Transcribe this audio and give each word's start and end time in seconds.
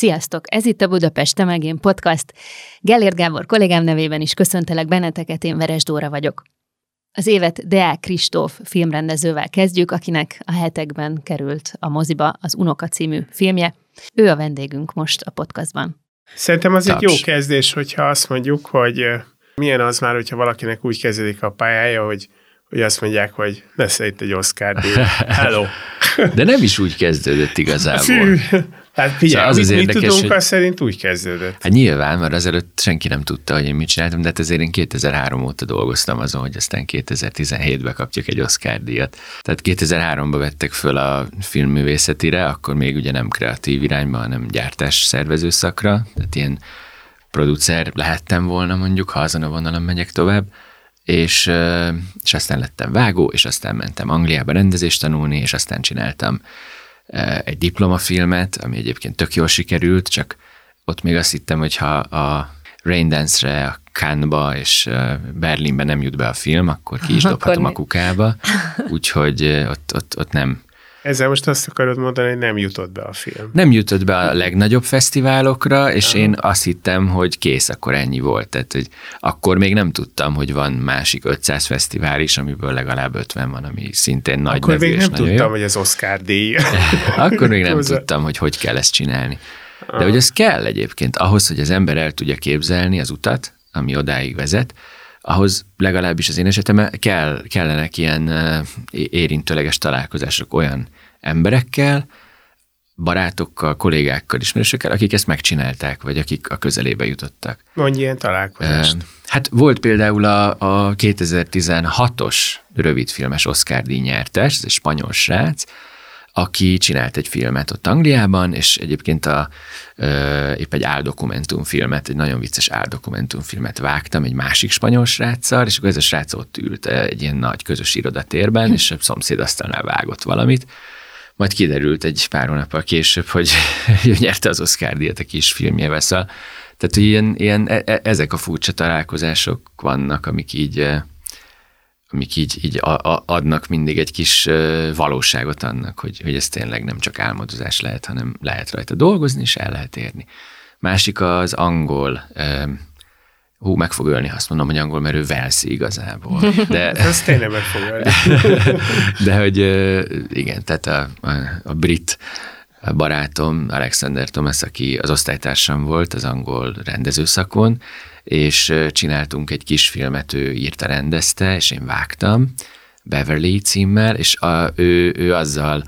Sziasztok! 0.00 0.44
Ez 0.54 0.64
itt 0.66 0.80
a 0.80 0.88
Budapest 0.88 1.34
Temegén 1.34 1.78
Podcast. 1.78 2.32
Gellért 2.80 3.16
Gábor 3.16 3.46
kollégám 3.46 3.84
nevében 3.84 4.20
is 4.20 4.34
köszöntelek 4.34 4.86
benneteket, 4.86 5.44
én 5.44 5.56
Veres 5.56 5.82
Dóra 5.82 6.10
vagyok. 6.10 6.42
Az 7.12 7.26
évet 7.26 7.68
Deák 7.68 8.00
Kristóf 8.00 8.60
filmrendezővel 8.64 9.48
kezdjük, 9.48 9.90
akinek 9.90 10.40
a 10.44 10.52
hetekben 10.52 11.20
került 11.22 11.72
a 11.78 11.88
moziba 11.88 12.32
az 12.40 12.54
Unoka 12.54 12.88
című 12.88 13.20
filmje. 13.30 13.74
Ő 14.14 14.28
a 14.28 14.36
vendégünk 14.36 14.92
most 14.92 15.22
a 15.22 15.30
podcastban. 15.30 16.00
Szerintem 16.34 16.74
az 16.74 16.84
Taps. 16.84 17.02
egy 17.02 17.10
jó 17.10 17.14
kezdés, 17.22 17.72
hogyha 17.72 18.08
azt 18.08 18.28
mondjuk, 18.28 18.66
hogy 18.66 19.04
milyen 19.54 19.80
az 19.80 19.98
már, 19.98 20.14
hogyha 20.14 20.36
valakinek 20.36 20.84
úgy 20.84 21.00
kezdődik 21.00 21.42
a 21.42 21.50
pályája, 21.50 22.04
hogy 22.04 22.28
hogy 22.68 22.82
azt 22.82 23.00
mondják, 23.00 23.32
hogy 23.32 23.64
lesz 23.76 23.98
itt 23.98 24.20
egy 24.20 24.32
Oscar 24.32 24.74
díj. 24.74 24.92
Hello! 25.42 25.64
De 26.34 26.44
nem 26.44 26.62
is 26.62 26.78
úgy 26.78 26.96
kezdődött 26.96 27.58
igazából. 27.58 28.38
Hát 28.94 29.10
figyelj, 29.10 29.30
szóval 29.30 29.48
az 29.48 29.56
mit, 29.56 29.64
az 29.64 29.70
érdekes, 29.70 30.02
tudunk, 30.02 30.20
hogy... 30.20 30.36
az 30.36 30.44
szerint 30.44 30.80
úgy 30.80 30.96
kezdődött. 30.96 31.56
Hát 31.62 31.72
nyilván, 31.72 32.18
mert 32.18 32.32
azelőtt 32.32 32.80
senki 32.80 33.08
nem 33.08 33.22
tudta, 33.22 33.54
hogy 33.54 33.64
én 33.64 33.74
mit 33.74 33.88
csináltam, 33.88 34.20
de 34.20 34.26
hát 34.26 34.38
ezért 34.38 34.60
én 34.60 34.70
2003 34.70 35.42
óta 35.42 35.64
dolgoztam 35.64 36.18
azon, 36.18 36.40
hogy 36.40 36.56
aztán 36.56 36.84
2017-ben 36.92 37.94
kapjuk 37.94 38.28
egy 38.28 38.40
Oscar 38.40 38.82
díjat. 38.82 39.16
Tehát 39.42 39.60
2003-ban 39.64 40.36
vettek 40.38 40.72
föl 40.72 40.96
a 40.96 41.28
filmművészetire, 41.40 42.46
akkor 42.46 42.74
még 42.74 42.96
ugye 42.96 43.10
nem 43.10 43.28
kreatív 43.28 43.82
irányba, 43.82 44.18
hanem 44.18 44.46
gyártás 44.50 44.94
szervező 44.94 45.50
szakra, 45.50 46.06
tehát 46.14 46.34
ilyen 46.34 46.58
producer 47.30 47.90
lehettem 47.94 48.46
volna 48.46 48.76
mondjuk, 48.76 49.10
ha 49.10 49.20
azon 49.20 49.42
a 49.42 49.48
vonalon 49.48 49.82
megyek 49.82 50.10
tovább 50.10 50.44
és, 51.04 51.50
és 52.22 52.34
aztán 52.34 52.58
lettem 52.58 52.92
vágó, 52.92 53.26
és 53.26 53.44
aztán 53.44 53.76
mentem 53.76 54.08
Angliába 54.08 54.52
rendezést 54.52 55.00
tanulni, 55.00 55.38
és 55.38 55.52
aztán 55.52 55.80
csináltam 55.80 56.40
egy 57.44 57.58
diplomafilmet, 57.58 58.56
ami 58.56 58.76
egyébként 58.76 59.16
tök 59.16 59.34
jól 59.34 59.46
sikerült, 59.46 60.08
csak 60.08 60.36
ott 60.84 61.02
még 61.02 61.16
azt 61.16 61.30
hittem, 61.30 61.58
hogy 61.58 61.76
ha 61.76 61.98
a 61.98 62.54
Raindance-re, 62.82 63.64
a 63.64 63.78
Cannes-ba 63.92 64.56
és 64.56 64.88
Berlinbe 65.34 65.84
nem 65.84 66.02
jut 66.02 66.16
be 66.16 66.28
a 66.28 66.32
film, 66.32 66.68
akkor 66.68 66.98
ki 66.98 67.14
is 67.14 67.22
dobhatom 67.22 67.64
a 67.64 67.72
kukába, 67.72 68.36
úgyhogy 68.88 69.44
ott, 69.68 69.92
ott, 69.94 70.18
ott 70.18 70.32
nem, 70.32 70.62
ezzel 71.02 71.28
most 71.28 71.48
azt 71.48 71.68
akarod 71.68 71.98
mondani, 71.98 72.28
hogy 72.28 72.38
nem 72.38 72.58
jutott 72.58 72.90
be 72.92 73.02
a 73.02 73.12
film. 73.12 73.50
Nem 73.52 73.72
jutott 73.72 74.04
be 74.04 74.16
a 74.16 74.34
legnagyobb 74.34 74.82
fesztiválokra, 74.82 75.92
és 75.92 76.08
Aha. 76.08 76.18
én 76.18 76.36
azt 76.40 76.64
hittem, 76.64 77.08
hogy 77.08 77.38
kész, 77.38 77.68
akkor 77.68 77.94
ennyi 77.94 78.20
volt. 78.20 78.48
Tehát, 78.48 78.72
hogy 78.72 78.88
akkor 79.18 79.58
még 79.58 79.74
nem 79.74 79.90
tudtam, 79.90 80.34
hogy 80.34 80.52
van 80.52 80.72
másik 80.72 81.24
500 81.24 81.66
fesztivál 81.66 82.20
is, 82.20 82.38
amiből 82.38 82.72
legalább 82.72 83.14
50 83.14 83.50
van, 83.50 83.64
ami 83.64 83.88
szintén 83.92 84.38
nagy 84.38 84.56
Akkor 84.56 84.78
még 84.78 84.96
nem 84.96 85.10
tudtam, 85.10 85.36
jó. 85.36 85.48
hogy 85.48 85.62
ez 85.62 85.76
Oscar 85.76 86.20
díj. 86.20 86.56
akkor 87.16 87.48
még 87.48 87.62
nem 87.62 87.80
tudtam, 87.80 88.22
hogy 88.22 88.36
hogy 88.36 88.58
kell 88.58 88.76
ezt 88.76 88.92
csinálni. 88.92 89.38
De 89.98 90.04
hogy 90.04 90.16
ez 90.16 90.30
kell 90.30 90.64
egyébként, 90.64 91.16
ahhoz, 91.16 91.48
hogy 91.48 91.60
az 91.60 91.70
ember 91.70 91.96
el 91.96 92.12
tudja 92.12 92.34
képzelni 92.34 93.00
az 93.00 93.10
utat, 93.10 93.52
ami 93.72 93.96
odáig 93.96 94.36
vezet, 94.36 94.74
ahhoz 95.20 95.64
legalábbis 95.76 96.28
az 96.28 96.38
én 96.38 96.46
esetemben 96.46 96.90
kell, 96.98 97.42
kellenek 97.48 97.96
ilyen 97.96 98.30
érintőleges 98.90 99.78
találkozások 99.78 100.54
olyan 100.54 100.88
emberekkel, 101.20 102.06
barátokkal, 102.96 103.76
kollégákkal, 103.76 104.40
ismerősökkel, 104.40 104.90
akik 104.90 105.12
ezt 105.12 105.26
megcsinálták, 105.26 106.02
vagy 106.02 106.18
akik 106.18 106.50
a 106.50 106.56
közelébe 106.56 107.06
jutottak. 107.06 107.62
Mondj 107.72 107.98
ilyen 107.98 108.18
találkozást. 108.18 108.96
Hát 109.26 109.48
volt 109.48 109.78
például 109.78 110.24
a, 110.24 110.48
a 110.58 110.94
2016-os 110.94 112.36
rövidfilmes 112.74 113.46
Oscar 113.46 113.82
díj 113.82 114.00
nyertes, 114.00 114.56
ez 114.56 114.64
egy 114.64 114.70
spanyol 114.70 115.12
srác, 115.12 115.64
aki 116.32 116.78
csinált 116.78 117.16
egy 117.16 117.28
filmet 117.28 117.70
ott 117.70 117.86
Angliában, 117.86 118.54
és 118.54 118.76
egyébként 118.76 119.26
a, 119.26 119.48
ö, 119.96 120.52
épp 120.52 120.74
egy 120.74 120.82
áldokumentumfilmet, 120.82 122.08
egy 122.08 122.16
nagyon 122.16 122.40
vicces 122.40 122.68
áldokumentumfilmet 122.68 123.78
vágtam 123.78 124.24
egy 124.24 124.32
másik 124.32 124.70
spanyol 124.70 125.04
sráccal, 125.04 125.66
és 125.66 125.76
akkor 125.76 125.88
ez 125.88 125.96
a 125.96 126.00
srác 126.00 126.32
ott 126.32 126.56
ült 126.56 126.86
egy 126.86 127.22
ilyen 127.22 127.36
nagy 127.36 127.62
közös 127.62 127.94
irodatérben, 127.94 128.72
és 128.72 128.90
a 128.90 128.96
szomszéd 129.00 129.40
asztalnál 129.40 129.82
vágott 129.82 130.22
valamit, 130.22 130.66
majd 131.36 131.52
kiderült 131.52 132.04
egy 132.04 132.26
pár 132.28 132.48
hónappal 132.48 132.82
később, 132.82 133.26
hogy 133.26 133.50
ő 134.06 134.14
nyerte 134.18 134.48
az 134.48 134.60
Oscar 134.60 134.96
díjat 134.96 135.18
a 135.18 135.24
kis 135.24 135.52
filmjével, 135.52 136.00
szóval 136.00 136.30
tehát 136.76 136.96
ilyen, 136.96 137.34
ilyen, 137.36 137.68
e, 137.68 137.82
e, 137.84 138.00
ezek 138.02 138.32
a 138.32 138.36
furcsa 138.36 138.72
találkozások 138.72 139.70
vannak, 139.76 140.26
amik 140.26 140.52
így 140.52 140.88
amik 142.12 142.36
így, 142.36 142.58
így 142.64 142.78
adnak 143.26 143.66
mindig 143.66 143.98
egy 143.98 144.12
kis 144.12 144.48
valóságot 144.94 145.62
annak, 145.62 145.98
hogy, 145.98 146.20
hogy 146.24 146.34
ez 146.34 146.48
tényleg 146.48 146.84
nem 146.84 146.98
csak 146.98 147.18
álmodozás 147.18 147.80
lehet, 147.80 148.06
hanem 148.06 148.36
lehet 148.40 148.70
rajta 148.70 148.94
dolgozni, 148.94 149.40
és 149.40 149.56
el 149.56 149.70
lehet 149.70 149.96
érni. 149.96 150.26
Másik 150.78 151.20
az 151.20 151.52
angol, 151.52 152.22
hú, 153.58 153.74
meg 153.74 153.92
fog 153.92 154.06
ölni, 154.06 154.28
azt 154.28 154.48
mondom, 154.48 154.66
hogy 154.66 154.76
angol, 154.76 155.00
mert 155.00 155.14
ő 155.14 155.24
Velszi 155.24 155.72
igazából. 155.72 156.40
De, 156.68 156.92
ez 157.08 157.22
tényleg 157.22 157.50
meg 157.50 157.62
fog 157.62 157.82
ölni. 157.82 158.10
De 159.24 159.38
hogy 159.38 159.56
igen, 160.38 160.64
tehát 160.64 160.86
a, 160.86 161.28
a, 161.28 161.32
a 161.62 161.74
brit 161.74 162.18
barátom, 162.96 163.66
Alexander 163.68 164.28
Thomas, 164.28 164.62
aki 164.62 164.96
az 164.96 165.10
osztálytársam 165.10 165.84
volt 165.84 166.14
az 166.14 166.24
angol 166.24 166.76
rendezőszakon, 166.84 167.82
és 168.22 168.74
csináltunk 168.90 169.50
egy 169.50 169.64
kis 169.64 169.88
filmet, 169.88 170.32
ő 170.32 170.52
írta, 170.52 170.86
rendezte, 170.86 171.54
és 171.54 171.70
én 171.70 171.86
vágtam, 171.86 172.52
Beverly 173.02 173.58
címmel, 173.58 174.16
és 174.16 174.36
a, 174.40 174.72
ő, 174.74 175.14
ő 175.16 175.34
azzal 175.34 175.84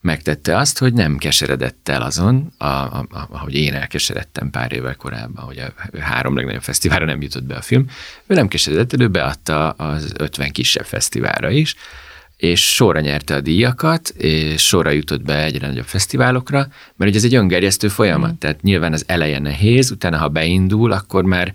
megtette 0.00 0.56
azt, 0.56 0.78
hogy 0.78 0.92
nem 0.92 1.16
keseredett 1.16 1.88
el 1.88 2.02
azon, 2.02 2.52
a, 2.58 2.64
a, 2.66 3.06
a, 3.10 3.28
ahogy 3.30 3.54
én 3.54 3.74
elkeseredtem 3.74 4.50
pár 4.50 4.72
évvel 4.72 4.94
korábban, 4.94 5.44
hogy 5.44 5.58
a 5.58 5.72
három 6.00 6.36
legnagyobb 6.36 6.62
fesztiválra 6.62 7.04
nem 7.04 7.22
jutott 7.22 7.44
be 7.44 7.54
a 7.54 7.62
film. 7.62 7.86
Ő 8.26 8.34
nem 8.34 8.48
keseredett 8.48 8.92
el, 8.92 9.00
ő 9.00 9.08
beadta 9.08 9.70
az 9.70 10.12
50 10.18 10.50
kisebb 10.50 10.84
fesztiválra 10.84 11.50
is, 11.50 11.74
és 12.36 12.74
sorra 12.74 13.00
nyerte 13.00 13.34
a 13.34 13.40
díjakat, 13.40 14.08
és 14.08 14.66
sorra 14.66 14.90
jutott 14.90 15.22
be 15.22 15.44
egyre 15.44 15.66
nagyobb 15.66 15.84
fesztiválokra, 15.84 16.58
mert 16.96 17.10
ugye 17.10 17.18
ez 17.18 17.24
egy 17.24 17.34
öngerjesztő 17.34 17.88
folyamat, 17.88 18.32
mm. 18.32 18.38
tehát 18.38 18.62
nyilván 18.62 18.92
az 18.92 19.04
eleje 19.06 19.38
nehéz, 19.38 19.90
utána 19.90 20.16
ha 20.16 20.28
beindul, 20.28 20.92
akkor 20.92 21.24
már 21.24 21.54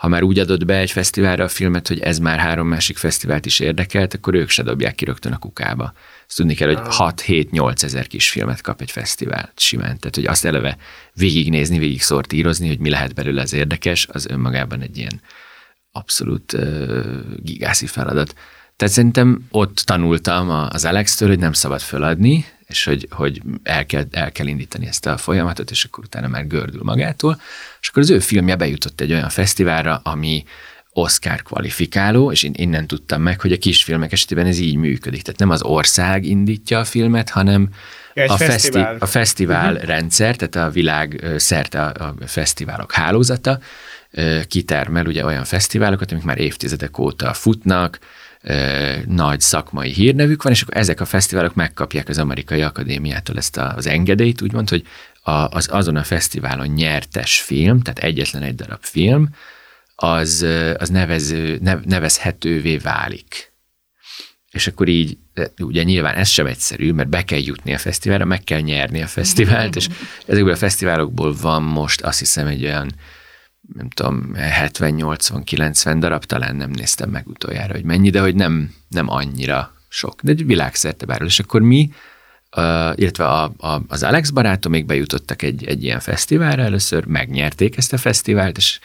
ha 0.00 0.08
már 0.08 0.22
úgy 0.22 0.38
adott 0.38 0.64
be 0.64 0.76
egy 0.76 0.90
fesztiválra 0.90 1.44
a 1.44 1.48
filmet, 1.48 1.88
hogy 1.88 2.00
ez 2.00 2.18
már 2.18 2.38
három 2.38 2.68
másik 2.68 2.96
fesztivált 2.96 3.46
is 3.46 3.60
érdekelt, 3.60 4.14
akkor 4.14 4.34
ők 4.34 4.48
se 4.48 4.62
dobják 4.62 4.94
ki 4.94 5.04
rögtön 5.04 5.32
a 5.32 5.38
kukába. 5.38 5.92
Azt 6.26 6.36
tudni 6.36 6.54
kell, 6.54 6.74
hogy 6.74 6.80
6-7-8 6.84 7.82
ezer 7.82 8.06
kis 8.06 8.30
filmet 8.30 8.60
kap 8.60 8.80
egy 8.80 8.90
fesztivál 8.90 9.52
simán. 9.56 9.98
Tehát, 9.98 10.14
hogy 10.14 10.26
azt 10.26 10.44
eleve 10.44 10.76
végignézni, 11.14 11.78
végig 11.78 12.02
szortírozni, 12.02 12.68
hogy 12.68 12.78
mi 12.78 12.90
lehet 12.90 13.14
belőle 13.14 13.42
az 13.42 13.52
érdekes, 13.52 14.06
az 14.12 14.26
önmagában 14.26 14.80
egy 14.80 14.98
ilyen 14.98 15.20
abszolút 15.92 16.52
uh, 16.52 17.04
gigászi 17.36 17.86
feladat. 17.86 18.34
Tehát 18.80 18.94
szerintem 18.94 19.46
ott 19.50 19.76
tanultam 19.76 20.50
az 20.50 20.84
Alex-től, 20.84 21.28
hogy 21.28 21.38
nem 21.38 21.52
szabad 21.52 21.80
föladni, 21.80 22.44
és 22.66 22.84
hogy, 22.84 23.06
hogy 23.10 23.42
el, 23.62 23.86
kell, 23.86 24.04
el 24.10 24.32
kell 24.32 24.46
indítani 24.46 24.86
ezt 24.86 25.06
a 25.06 25.16
folyamatot, 25.16 25.70
és 25.70 25.84
akkor 25.84 26.04
utána 26.04 26.28
már 26.28 26.46
gördül 26.46 26.80
magától. 26.84 27.40
És 27.80 27.88
akkor 27.88 28.02
az 28.02 28.10
ő 28.10 28.18
filmje 28.18 28.56
bejutott 28.56 29.00
egy 29.00 29.12
olyan 29.12 29.28
fesztiválra, 29.28 30.00
ami 30.04 30.44
Oscar 30.92 31.42
kvalifikáló, 31.42 32.32
és 32.32 32.42
én 32.42 32.52
innen 32.56 32.86
tudtam 32.86 33.22
meg, 33.22 33.40
hogy 33.40 33.52
a 33.52 33.58
kisfilmek 33.58 34.12
esetében 34.12 34.46
ez 34.46 34.58
így 34.58 34.76
működik. 34.76 35.22
Tehát 35.22 35.40
nem 35.40 35.50
az 35.50 35.62
ország 35.62 36.24
indítja 36.24 36.78
a 36.78 36.84
filmet, 36.84 37.30
hanem 37.30 37.68
a, 38.26 38.36
fesztivál. 38.36 38.84
Feszti, 38.84 39.04
a 39.04 39.06
fesztivál 39.06 39.72
uh-huh. 39.72 39.88
rendszer, 39.88 40.36
tehát 40.36 40.68
a 40.68 40.72
világ 40.72 41.24
szerte 41.36 41.82
a, 41.82 42.04
a 42.04 42.26
fesztiválok 42.26 42.92
hálózata 42.92 43.58
kitermel 44.48 45.06
ugye 45.06 45.24
olyan 45.24 45.44
fesztiválokat, 45.44 46.12
amik 46.12 46.24
már 46.24 46.38
évtizedek 46.38 46.98
óta 46.98 47.32
futnak, 47.32 47.98
nagy 49.06 49.40
szakmai 49.40 49.92
hírnevük 49.92 50.42
van, 50.42 50.52
és 50.52 50.62
akkor 50.62 50.76
ezek 50.76 51.00
a 51.00 51.04
fesztiválok 51.04 51.54
megkapják 51.54 52.08
az 52.08 52.18
amerikai 52.18 52.62
akadémiától 52.62 53.36
ezt 53.36 53.56
az 53.56 53.86
engedélyt, 53.86 54.42
úgymond, 54.42 54.68
hogy 54.68 54.86
a, 55.22 55.30
az 55.30 55.68
azon 55.70 55.96
a 55.96 56.02
fesztiválon 56.02 56.66
nyertes 56.66 57.40
film, 57.40 57.80
tehát 57.80 57.98
egyetlen 57.98 58.42
egy 58.42 58.54
darab 58.54 58.82
film, 58.82 59.28
az, 59.94 60.46
az 60.78 60.88
nevező, 60.88 61.58
nevezhetővé 61.84 62.76
válik. 62.76 63.52
És 64.50 64.66
akkor 64.66 64.88
így 64.88 65.18
ugye 65.58 65.82
nyilván 65.82 66.14
ez 66.14 66.28
sem 66.28 66.46
egyszerű, 66.46 66.92
mert 66.92 67.08
be 67.08 67.24
kell 67.24 67.38
jutni 67.38 67.74
a 67.74 67.78
fesztiválra, 67.78 68.24
meg 68.24 68.44
kell 68.44 68.60
nyerni 68.60 69.02
a 69.02 69.06
fesztivált, 69.06 69.76
és 69.76 69.88
ezekből 70.26 70.52
a 70.52 70.56
fesztiválokból 70.56 71.34
van 71.40 71.62
most 71.62 72.00
azt 72.00 72.18
hiszem 72.18 72.46
egy 72.46 72.64
olyan 72.64 72.92
nem 73.74 73.88
tudom, 73.88 74.30
70-80-90 74.34 75.96
darab, 75.98 76.24
talán 76.24 76.56
nem 76.56 76.70
néztem 76.70 77.10
meg 77.10 77.26
utoljára, 77.26 77.72
hogy 77.72 77.84
mennyi, 77.84 78.10
de 78.10 78.20
hogy 78.20 78.34
nem, 78.34 78.74
nem 78.88 79.08
annyira 79.08 79.74
sok, 79.88 80.22
de 80.22 80.30
egy 80.30 80.46
világszerte 80.46 81.06
bárhol. 81.06 81.26
És 81.26 81.38
akkor 81.38 81.60
mi, 81.60 81.90
uh, 82.56 82.92
illetve 82.94 83.24
a, 83.24 83.52
a, 83.58 83.82
az 83.88 84.02
Alex 84.02 84.30
barátom 84.30 84.72
még 84.72 84.86
bejutottak 84.86 85.42
egy, 85.42 85.64
egy 85.64 85.84
ilyen 85.84 86.00
fesztiválra 86.00 86.62
először, 86.62 87.04
megnyerték 87.04 87.76
ezt 87.76 87.92
a 87.92 87.98
fesztivált, 87.98 88.56
és 88.56 88.78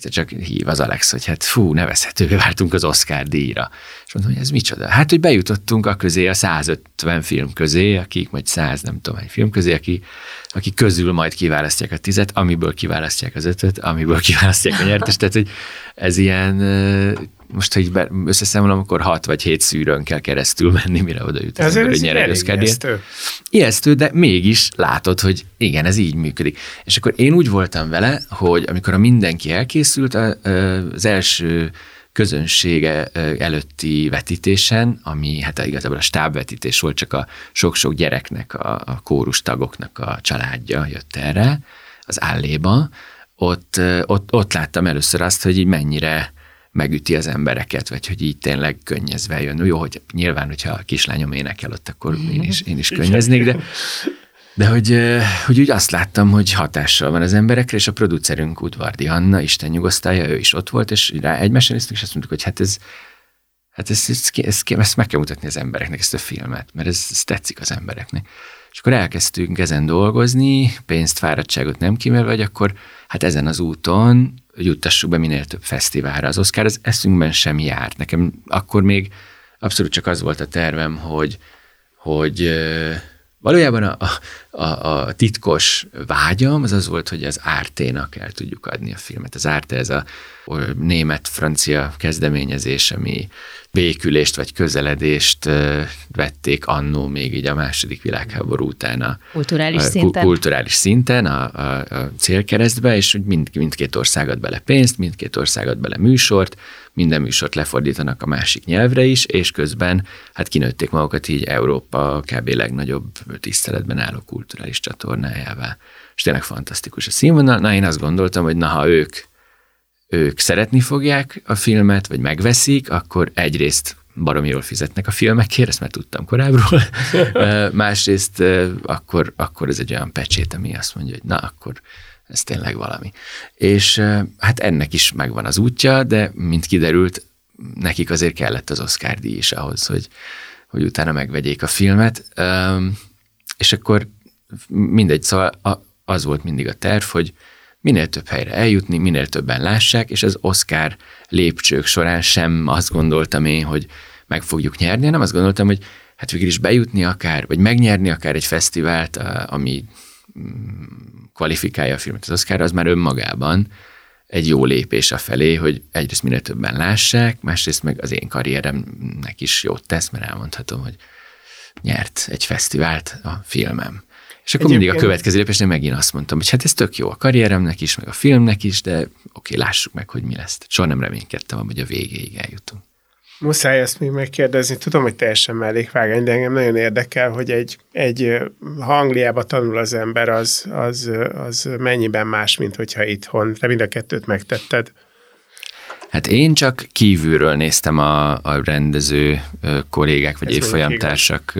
csak 0.00 0.28
hív 0.28 0.68
az 0.68 0.80
Alex, 0.80 1.10
hogy 1.10 1.24
hát 1.24 1.44
fú, 1.44 1.72
nevezhetővé 1.72 2.34
váltunk 2.34 2.74
az 2.74 2.84
Oscar 2.84 3.22
díjra. 3.22 3.70
És 4.06 4.14
mondom, 4.14 4.32
hogy 4.32 4.42
ez 4.42 4.50
micsoda? 4.50 4.88
Hát, 4.88 5.10
hogy 5.10 5.20
bejutottunk 5.20 5.86
a 5.86 5.94
közé, 5.94 6.26
a 6.26 6.34
150 6.34 7.22
film 7.22 7.52
közé, 7.52 7.96
akik, 7.96 8.30
vagy 8.30 8.46
100, 8.46 8.82
nem 8.82 9.00
tudom, 9.00 9.18
egy 9.18 9.30
film 9.30 9.50
közé, 9.50 9.74
aki, 9.74 10.02
aki 10.48 10.74
közül 10.74 11.12
majd 11.12 11.34
kiválasztják 11.34 11.92
a 11.92 11.96
tizet, 11.96 12.30
amiből 12.34 12.74
kiválasztják 12.74 13.34
az 13.34 13.44
ötöt, 13.44 13.78
amiből 13.78 14.20
kiválasztják 14.20 14.80
a 14.80 14.84
nyertest. 14.84 15.18
Tehát, 15.18 15.34
hogy 15.34 15.48
ez 15.94 16.16
ilyen 16.16 16.60
most, 17.52 17.74
hogy 17.74 17.90
összeszámolom, 18.26 18.78
akkor 18.78 19.00
hat 19.00 19.26
vagy 19.26 19.42
hét 19.42 19.60
szűrőn 19.60 20.02
kell 20.02 20.18
keresztül 20.18 20.72
menni, 20.72 21.00
mire 21.00 21.24
oda 21.24 21.38
jut 21.42 21.58
az 21.58 21.76
ember, 21.76 21.90
hogy 21.90 22.00
nyer 22.00 22.28
ijesztő. 22.44 23.02
ijesztő, 23.50 23.94
de 23.94 24.10
mégis 24.12 24.68
látod, 24.76 25.20
hogy 25.20 25.44
igen, 25.56 25.84
ez 25.84 25.96
így 25.96 26.14
működik. 26.14 26.58
És 26.84 26.96
akkor 26.96 27.12
én 27.16 27.32
úgy 27.32 27.50
voltam 27.50 27.88
vele, 27.88 28.22
hogy 28.28 28.64
amikor 28.68 28.94
a 28.94 28.98
mindenki 28.98 29.52
elkészült, 29.52 30.14
az 30.14 31.04
első 31.04 31.70
közönsége 32.12 33.04
előtti 33.38 34.08
vetítésen, 34.08 35.00
ami 35.02 35.40
hát 35.40 35.66
igazából 35.66 35.96
a 35.96 36.00
stábvetítés 36.00 36.80
volt, 36.80 36.96
csak 36.96 37.12
a 37.12 37.26
sok-sok 37.52 37.94
gyereknek, 37.94 38.54
a, 38.54 38.82
a 38.84 39.00
kórus 39.00 39.42
tagoknak 39.42 39.98
a 39.98 40.18
családja 40.20 40.86
jött 40.90 41.16
erre, 41.16 41.58
az 42.00 42.22
álléba, 42.22 42.88
ott, 43.36 43.80
ott, 44.06 44.32
ott 44.32 44.52
láttam 44.52 44.86
először 44.86 45.20
azt, 45.20 45.42
hogy 45.42 45.58
így 45.58 45.66
mennyire 45.66 46.32
megüti 46.72 47.16
az 47.16 47.26
embereket, 47.26 47.88
vagy 47.88 48.06
hogy 48.06 48.22
így 48.22 48.38
tényleg 48.38 48.78
könnyezve 48.84 49.42
jön. 49.42 49.64
Jó, 49.64 49.78
hogy 49.78 50.02
nyilván, 50.12 50.46
hogyha 50.46 50.72
a 50.72 50.82
kislányom 50.84 51.32
énekel 51.32 51.70
ott, 51.72 51.88
akkor 51.88 52.16
én 52.32 52.42
is, 52.42 52.60
én 52.60 52.78
is 52.78 52.88
könnyeznék, 52.88 53.44
de, 53.44 53.56
de 54.54 54.66
hogy, 54.66 54.98
hogy 55.46 55.60
úgy 55.60 55.70
azt 55.70 55.90
láttam, 55.90 56.30
hogy 56.30 56.52
hatással 56.52 57.10
van 57.10 57.22
az 57.22 57.34
emberekre, 57.34 57.76
és 57.76 57.88
a 57.88 57.92
producerünk 57.92 58.60
Udvardi 58.60 59.08
Anna, 59.08 59.40
Isten 59.40 59.70
nyugosztalja, 59.70 60.28
ő 60.28 60.38
is 60.38 60.54
ott 60.54 60.70
volt, 60.70 60.90
és 60.90 61.14
rá 61.20 61.36
egymással 61.36 61.76
néztünk, 61.76 61.98
és 61.98 62.02
azt 62.02 62.14
mondtuk, 62.14 62.34
hogy 62.34 62.44
hát 62.44 62.60
ez, 62.60 62.78
hát 63.70 63.90
ez, 63.90 64.04
ez, 64.08 64.30
ez, 64.32 64.62
ez, 64.64 64.78
ezt 64.78 64.96
meg 64.96 65.06
kell 65.06 65.18
mutatni 65.18 65.46
az 65.46 65.56
embereknek, 65.56 65.98
ezt 65.98 66.14
a 66.14 66.18
filmet, 66.18 66.68
mert 66.72 66.88
ez, 66.88 67.06
ez 67.10 67.24
tetszik 67.24 67.60
az 67.60 67.72
embereknek. 67.72 68.28
És 68.72 68.78
akkor 68.78 68.92
elkezdtünk 68.92 69.58
ezen 69.58 69.86
dolgozni, 69.86 70.72
pénzt, 70.86 71.18
fáradtságot 71.18 71.78
nem 71.78 71.96
kimerve, 71.96 72.30
vagy 72.30 72.40
akkor 72.40 72.72
hát 73.08 73.22
ezen 73.22 73.46
az 73.46 73.60
úton 73.60 74.41
juttassuk 74.56 75.10
be 75.10 75.18
minél 75.18 75.44
több 75.44 75.62
fesztiválra. 75.62 76.28
Az 76.28 76.38
Oscar 76.38 76.64
az 76.64 76.78
eszünkben 76.82 77.32
sem 77.32 77.58
járt. 77.58 77.96
Nekem 77.96 78.32
akkor 78.46 78.82
még 78.82 79.12
abszolút 79.58 79.92
csak 79.92 80.06
az 80.06 80.20
volt 80.20 80.40
a 80.40 80.46
tervem, 80.46 80.96
hogy, 80.96 81.38
hogy 81.96 82.52
valójában 83.38 83.82
a, 83.82 84.08
a, 84.50 84.64
a 84.64 85.12
titkos 85.12 85.86
vágyam 86.06 86.62
az 86.62 86.72
az 86.72 86.88
volt, 86.88 87.08
hogy 87.08 87.24
az 87.24 87.38
Árténak 87.42 88.16
el 88.16 88.32
tudjuk 88.32 88.66
adni 88.66 88.92
a 88.92 88.96
filmet. 88.96 89.34
Az 89.34 89.46
Árte 89.46 89.76
ez 89.76 89.90
a 89.90 90.04
német-francia 90.76 91.94
kezdeményezés, 91.96 92.90
ami 92.90 93.28
békülést 93.72 94.36
vagy 94.36 94.52
közeledést 94.52 95.48
vették 96.08 96.66
annó 96.66 97.06
még 97.06 97.34
így 97.34 97.46
a 97.46 97.54
második 97.54 98.02
világháború 98.02 98.66
után 98.66 99.00
a 99.00 99.18
kulturális 99.32 99.82
a, 99.82 99.84
szinten, 99.84 100.24
kulturális 100.24 100.72
szinten 100.72 101.26
a, 101.26 101.50
a, 101.54 101.78
a 101.78 102.10
célkeresztbe, 102.18 102.96
és 102.96 103.12
hogy 103.12 103.24
mind, 103.24 103.50
mindkét 103.54 103.96
országot 103.96 104.40
bele 104.40 104.58
pénzt, 104.58 104.98
mindkét 104.98 105.36
országot 105.36 105.78
bele 105.78 105.96
műsort, 105.98 106.56
minden 106.92 107.20
műsort 107.22 107.54
lefordítanak 107.54 108.22
a 108.22 108.26
másik 108.26 108.64
nyelvre 108.64 109.04
is, 109.04 109.24
és 109.24 109.50
közben 109.50 110.06
hát 110.32 110.48
kinőtték 110.48 110.90
magukat 110.90 111.28
így 111.28 111.42
Európa 111.42 112.22
kb. 112.26 112.48
legnagyobb 112.48 113.18
tiszteletben 113.40 113.98
álló 113.98 114.22
kulturális 114.26 114.80
csatornájává. 114.80 115.76
És 116.16 116.22
tényleg 116.22 116.42
fantasztikus 116.42 117.06
a 117.06 117.10
színvonal. 117.10 117.58
Na, 117.58 117.74
én 117.74 117.84
azt 117.84 118.00
gondoltam, 118.00 118.44
hogy 118.44 118.56
na, 118.56 118.66
ha 118.66 118.88
ők 118.88 119.16
ők 120.12 120.38
szeretni 120.38 120.80
fogják 120.80 121.42
a 121.46 121.54
filmet, 121.54 122.06
vagy 122.06 122.20
megveszik, 122.20 122.90
akkor 122.90 123.30
egyrészt 123.34 123.96
baromi 124.14 124.48
jól 124.48 124.62
fizetnek 124.62 125.06
a 125.06 125.10
filmekért, 125.10 125.68
ezt 125.68 125.80
már 125.80 125.90
tudtam 125.90 126.24
korábbról, 126.24 126.82
másrészt 127.84 128.42
akkor, 128.82 129.32
akkor 129.36 129.68
ez 129.68 129.78
egy 129.78 129.92
olyan 129.92 130.12
pecsét, 130.12 130.54
ami 130.54 130.74
azt 130.74 130.94
mondja, 130.94 131.14
hogy 131.14 131.24
na, 131.24 131.36
akkor 131.36 131.80
ez 132.26 132.42
tényleg 132.42 132.76
valami. 132.76 133.12
És 133.54 133.98
hát 134.38 134.58
ennek 134.58 134.92
is 134.92 135.12
megvan 135.12 135.46
az 135.46 135.58
útja, 135.58 136.04
de 136.04 136.30
mint 136.34 136.66
kiderült, 136.66 137.26
nekik 137.74 138.10
azért 138.10 138.34
kellett 138.34 138.70
az 138.70 138.80
Oscar 138.80 139.14
díj 139.14 139.36
is 139.36 139.52
ahhoz, 139.52 139.86
hogy, 139.86 140.08
hogy 140.68 140.82
utána 140.82 141.12
megvegyék 141.12 141.62
a 141.62 141.66
filmet, 141.66 142.24
és 143.56 143.72
akkor 143.72 144.08
mindegy, 144.68 145.22
szóval 145.22 145.50
az 146.04 146.24
volt 146.24 146.44
mindig 146.44 146.68
a 146.68 146.72
terv, 146.72 147.02
hogy 147.02 147.32
minél 147.82 148.06
több 148.06 148.28
helyre 148.28 148.52
eljutni, 148.52 148.98
minél 148.98 149.26
többen 149.26 149.62
lássák, 149.62 150.10
és 150.10 150.22
az 150.22 150.38
Oscar 150.40 150.96
lépcsők 151.28 151.86
során 151.86 152.22
sem 152.22 152.66
azt 152.66 152.90
gondoltam 152.90 153.44
én, 153.44 153.64
hogy 153.64 153.86
meg 154.26 154.42
fogjuk 154.42 154.76
nyerni, 154.76 155.04
hanem 155.04 155.20
azt 155.20 155.32
gondoltam, 155.32 155.66
hogy 155.66 155.78
hát 156.16 156.30
végül 156.30 156.46
is 156.46 156.58
bejutni 156.58 157.04
akár, 157.04 157.46
vagy 157.46 157.58
megnyerni 157.58 158.10
akár 158.10 158.34
egy 158.34 158.44
fesztivált, 158.44 159.16
ami 159.46 159.84
mm, 160.38 160.84
kvalifikálja 161.34 161.94
a 161.94 161.98
filmet 161.98 162.22
az 162.22 162.30
Oscar, 162.30 162.60
az 162.60 162.72
már 162.72 162.86
önmagában 162.86 163.66
egy 164.26 164.48
jó 164.48 164.64
lépés 164.64 165.12
a 165.12 165.18
felé, 165.18 165.54
hogy 165.54 165.82
egyrészt 165.90 166.22
minél 166.22 166.40
többen 166.40 166.76
lássák, 166.76 167.40
másrészt 167.40 167.82
meg 167.82 168.02
az 168.02 168.12
én 168.12 168.28
karrieremnek 168.28 169.40
is 169.40 169.62
jót 169.62 169.86
tesz, 169.86 170.10
mert 170.10 170.24
elmondhatom, 170.24 170.82
hogy 170.82 170.96
nyert 171.80 172.26
egy 172.30 172.44
fesztivált 172.44 173.18
a 173.22 173.30
filmem. 173.44 174.02
És 174.44 174.54
akkor 174.54 174.70
mindig 174.70 174.88
a 174.88 174.94
következő 174.94 175.38
lépésnél 175.38 175.68
megint 175.68 175.96
azt 175.96 176.12
mondtam, 176.12 176.38
hogy 176.38 176.50
hát 176.50 176.64
ez 176.64 176.74
tök 176.74 176.96
jó 176.96 177.10
a 177.10 177.16
karrieremnek 177.16 177.80
is, 177.80 177.96
meg 177.96 178.08
a 178.08 178.12
filmnek 178.12 178.64
is, 178.64 178.82
de 178.82 179.08
oké, 179.32 179.56
lássuk 179.56 179.92
meg, 179.92 180.10
hogy 180.10 180.22
mi 180.22 180.34
lesz. 180.34 180.58
Soha 180.68 180.88
nem 180.88 181.00
reménykedtem, 181.00 181.66
hogy 181.66 181.78
a 181.78 181.84
végéig 181.84 182.36
eljutunk. 182.36 182.82
Muszáj 183.42 183.80
ezt 183.80 184.00
még 184.00 184.10
megkérdezni. 184.10 184.76
Tudom, 184.76 185.02
hogy 185.02 185.14
teljesen 185.14 185.56
mellékvágány, 185.56 186.24
de 186.24 186.32
engem 186.32 186.52
nagyon 186.52 186.76
érdekel, 186.76 187.30
hogy 187.30 187.50
egy, 187.50 187.78
egy 187.92 188.38
ha 188.80 188.98
Angliába 188.98 189.42
tanul 189.42 189.78
az 189.78 189.94
ember, 189.94 190.28
az, 190.28 190.66
az, 190.70 191.10
az 191.34 191.68
mennyiben 191.78 192.26
más, 192.26 192.56
mint 192.56 192.76
hogyha 192.76 193.04
itthon. 193.04 193.54
Te 193.54 193.66
mind 193.66 193.80
a 193.80 193.88
kettőt 193.88 194.26
megtetted. 194.26 194.92
Hát 196.10 196.26
én 196.26 196.54
csak 196.54 196.86
kívülről 196.92 197.54
néztem 197.54 197.98
a, 197.98 198.32
a 198.32 198.60
rendező 198.64 199.42
kollégák, 199.90 200.38
vagy 200.38 200.54
évfolyamtársak 200.54 201.52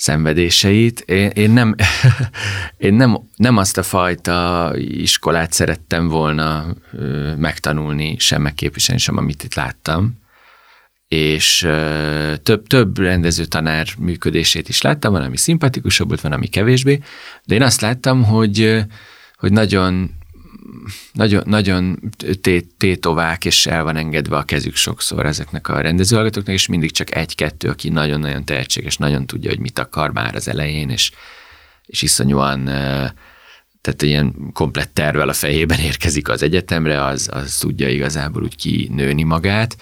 szenvedéseit. 0.00 1.00
Én, 1.00 1.28
én, 1.28 1.50
nem, 1.50 1.74
én 2.86 2.94
nem, 2.94 3.18
nem 3.36 3.56
azt 3.56 3.78
a 3.78 3.82
fajta 3.82 4.70
iskolát 4.76 5.52
szerettem 5.52 6.08
volna 6.08 6.66
megtanulni, 7.36 8.16
sem 8.18 8.42
megképviselni, 8.42 9.00
sem 9.00 9.16
amit 9.16 9.44
itt 9.44 9.54
láttam. 9.54 10.18
És 11.08 11.68
több, 12.42 12.66
több 12.66 12.98
rendező 12.98 13.44
tanár 13.44 13.86
működését 13.98 14.68
is 14.68 14.80
láttam, 14.82 15.12
van, 15.12 15.22
ami 15.22 15.36
szimpatikusabb 15.36 16.08
volt, 16.08 16.20
van, 16.20 16.32
ami 16.32 16.46
kevésbé, 16.46 17.00
de 17.44 17.54
én 17.54 17.62
azt 17.62 17.80
láttam, 17.80 18.24
hogy, 18.24 18.84
hogy 19.36 19.52
nagyon 19.52 20.10
nagyon, 21.12 21.42
nagyon 21.46 21.98
tétovák, 22.78 23.44
és 23.44 23.66
el 23.66 23.82
van 23.82 23.96
engedve 23.96 24.36
a 24.36 24.42
kezük 24.42 24.76
sokszor 24.76 25.26
ezeknek 25.26 25.68
a 25.68 25.80
rendezőhallgatóknak, 25.80 26.54
és 26.54 26.66
mindig 26.66 26.90
csak 26.90 27.14
egy-kettő, 27.14 27.68
aki 27.68 27.88
nagyon-nagyon 27.88 28.44
tehetséges, 28.44 28.96
nagyon 28.96 29.26
tudja, 29.26 29.50
hogy 29.50 29.58
mit 29.58 29.78
akar 29.78 30.12
már 30.12 30.34
az 30.34 30.48
elején, 30.48 30.88
és, 30.90 31.10
és 31.86 32.02
iszonyúan 32.02 32.64
tehát 33.80 34.02
ilyen 34.02 34.34
komplett 34.52 34.94
tervvel 34.94 35.28
a 35.28 35.32
fejében 35.32 35.78
érkezik 35.78 36.28
az 36.28 36.42
egyetemre, 36.42 37.04
az, 37.04 37.28
az 37.32 37.56
tudja 37.58 37.88
igazából 37.88 38.42
úgy 38.42 38.56
kinőni 38.56 39.22
magát, 39.22 39.76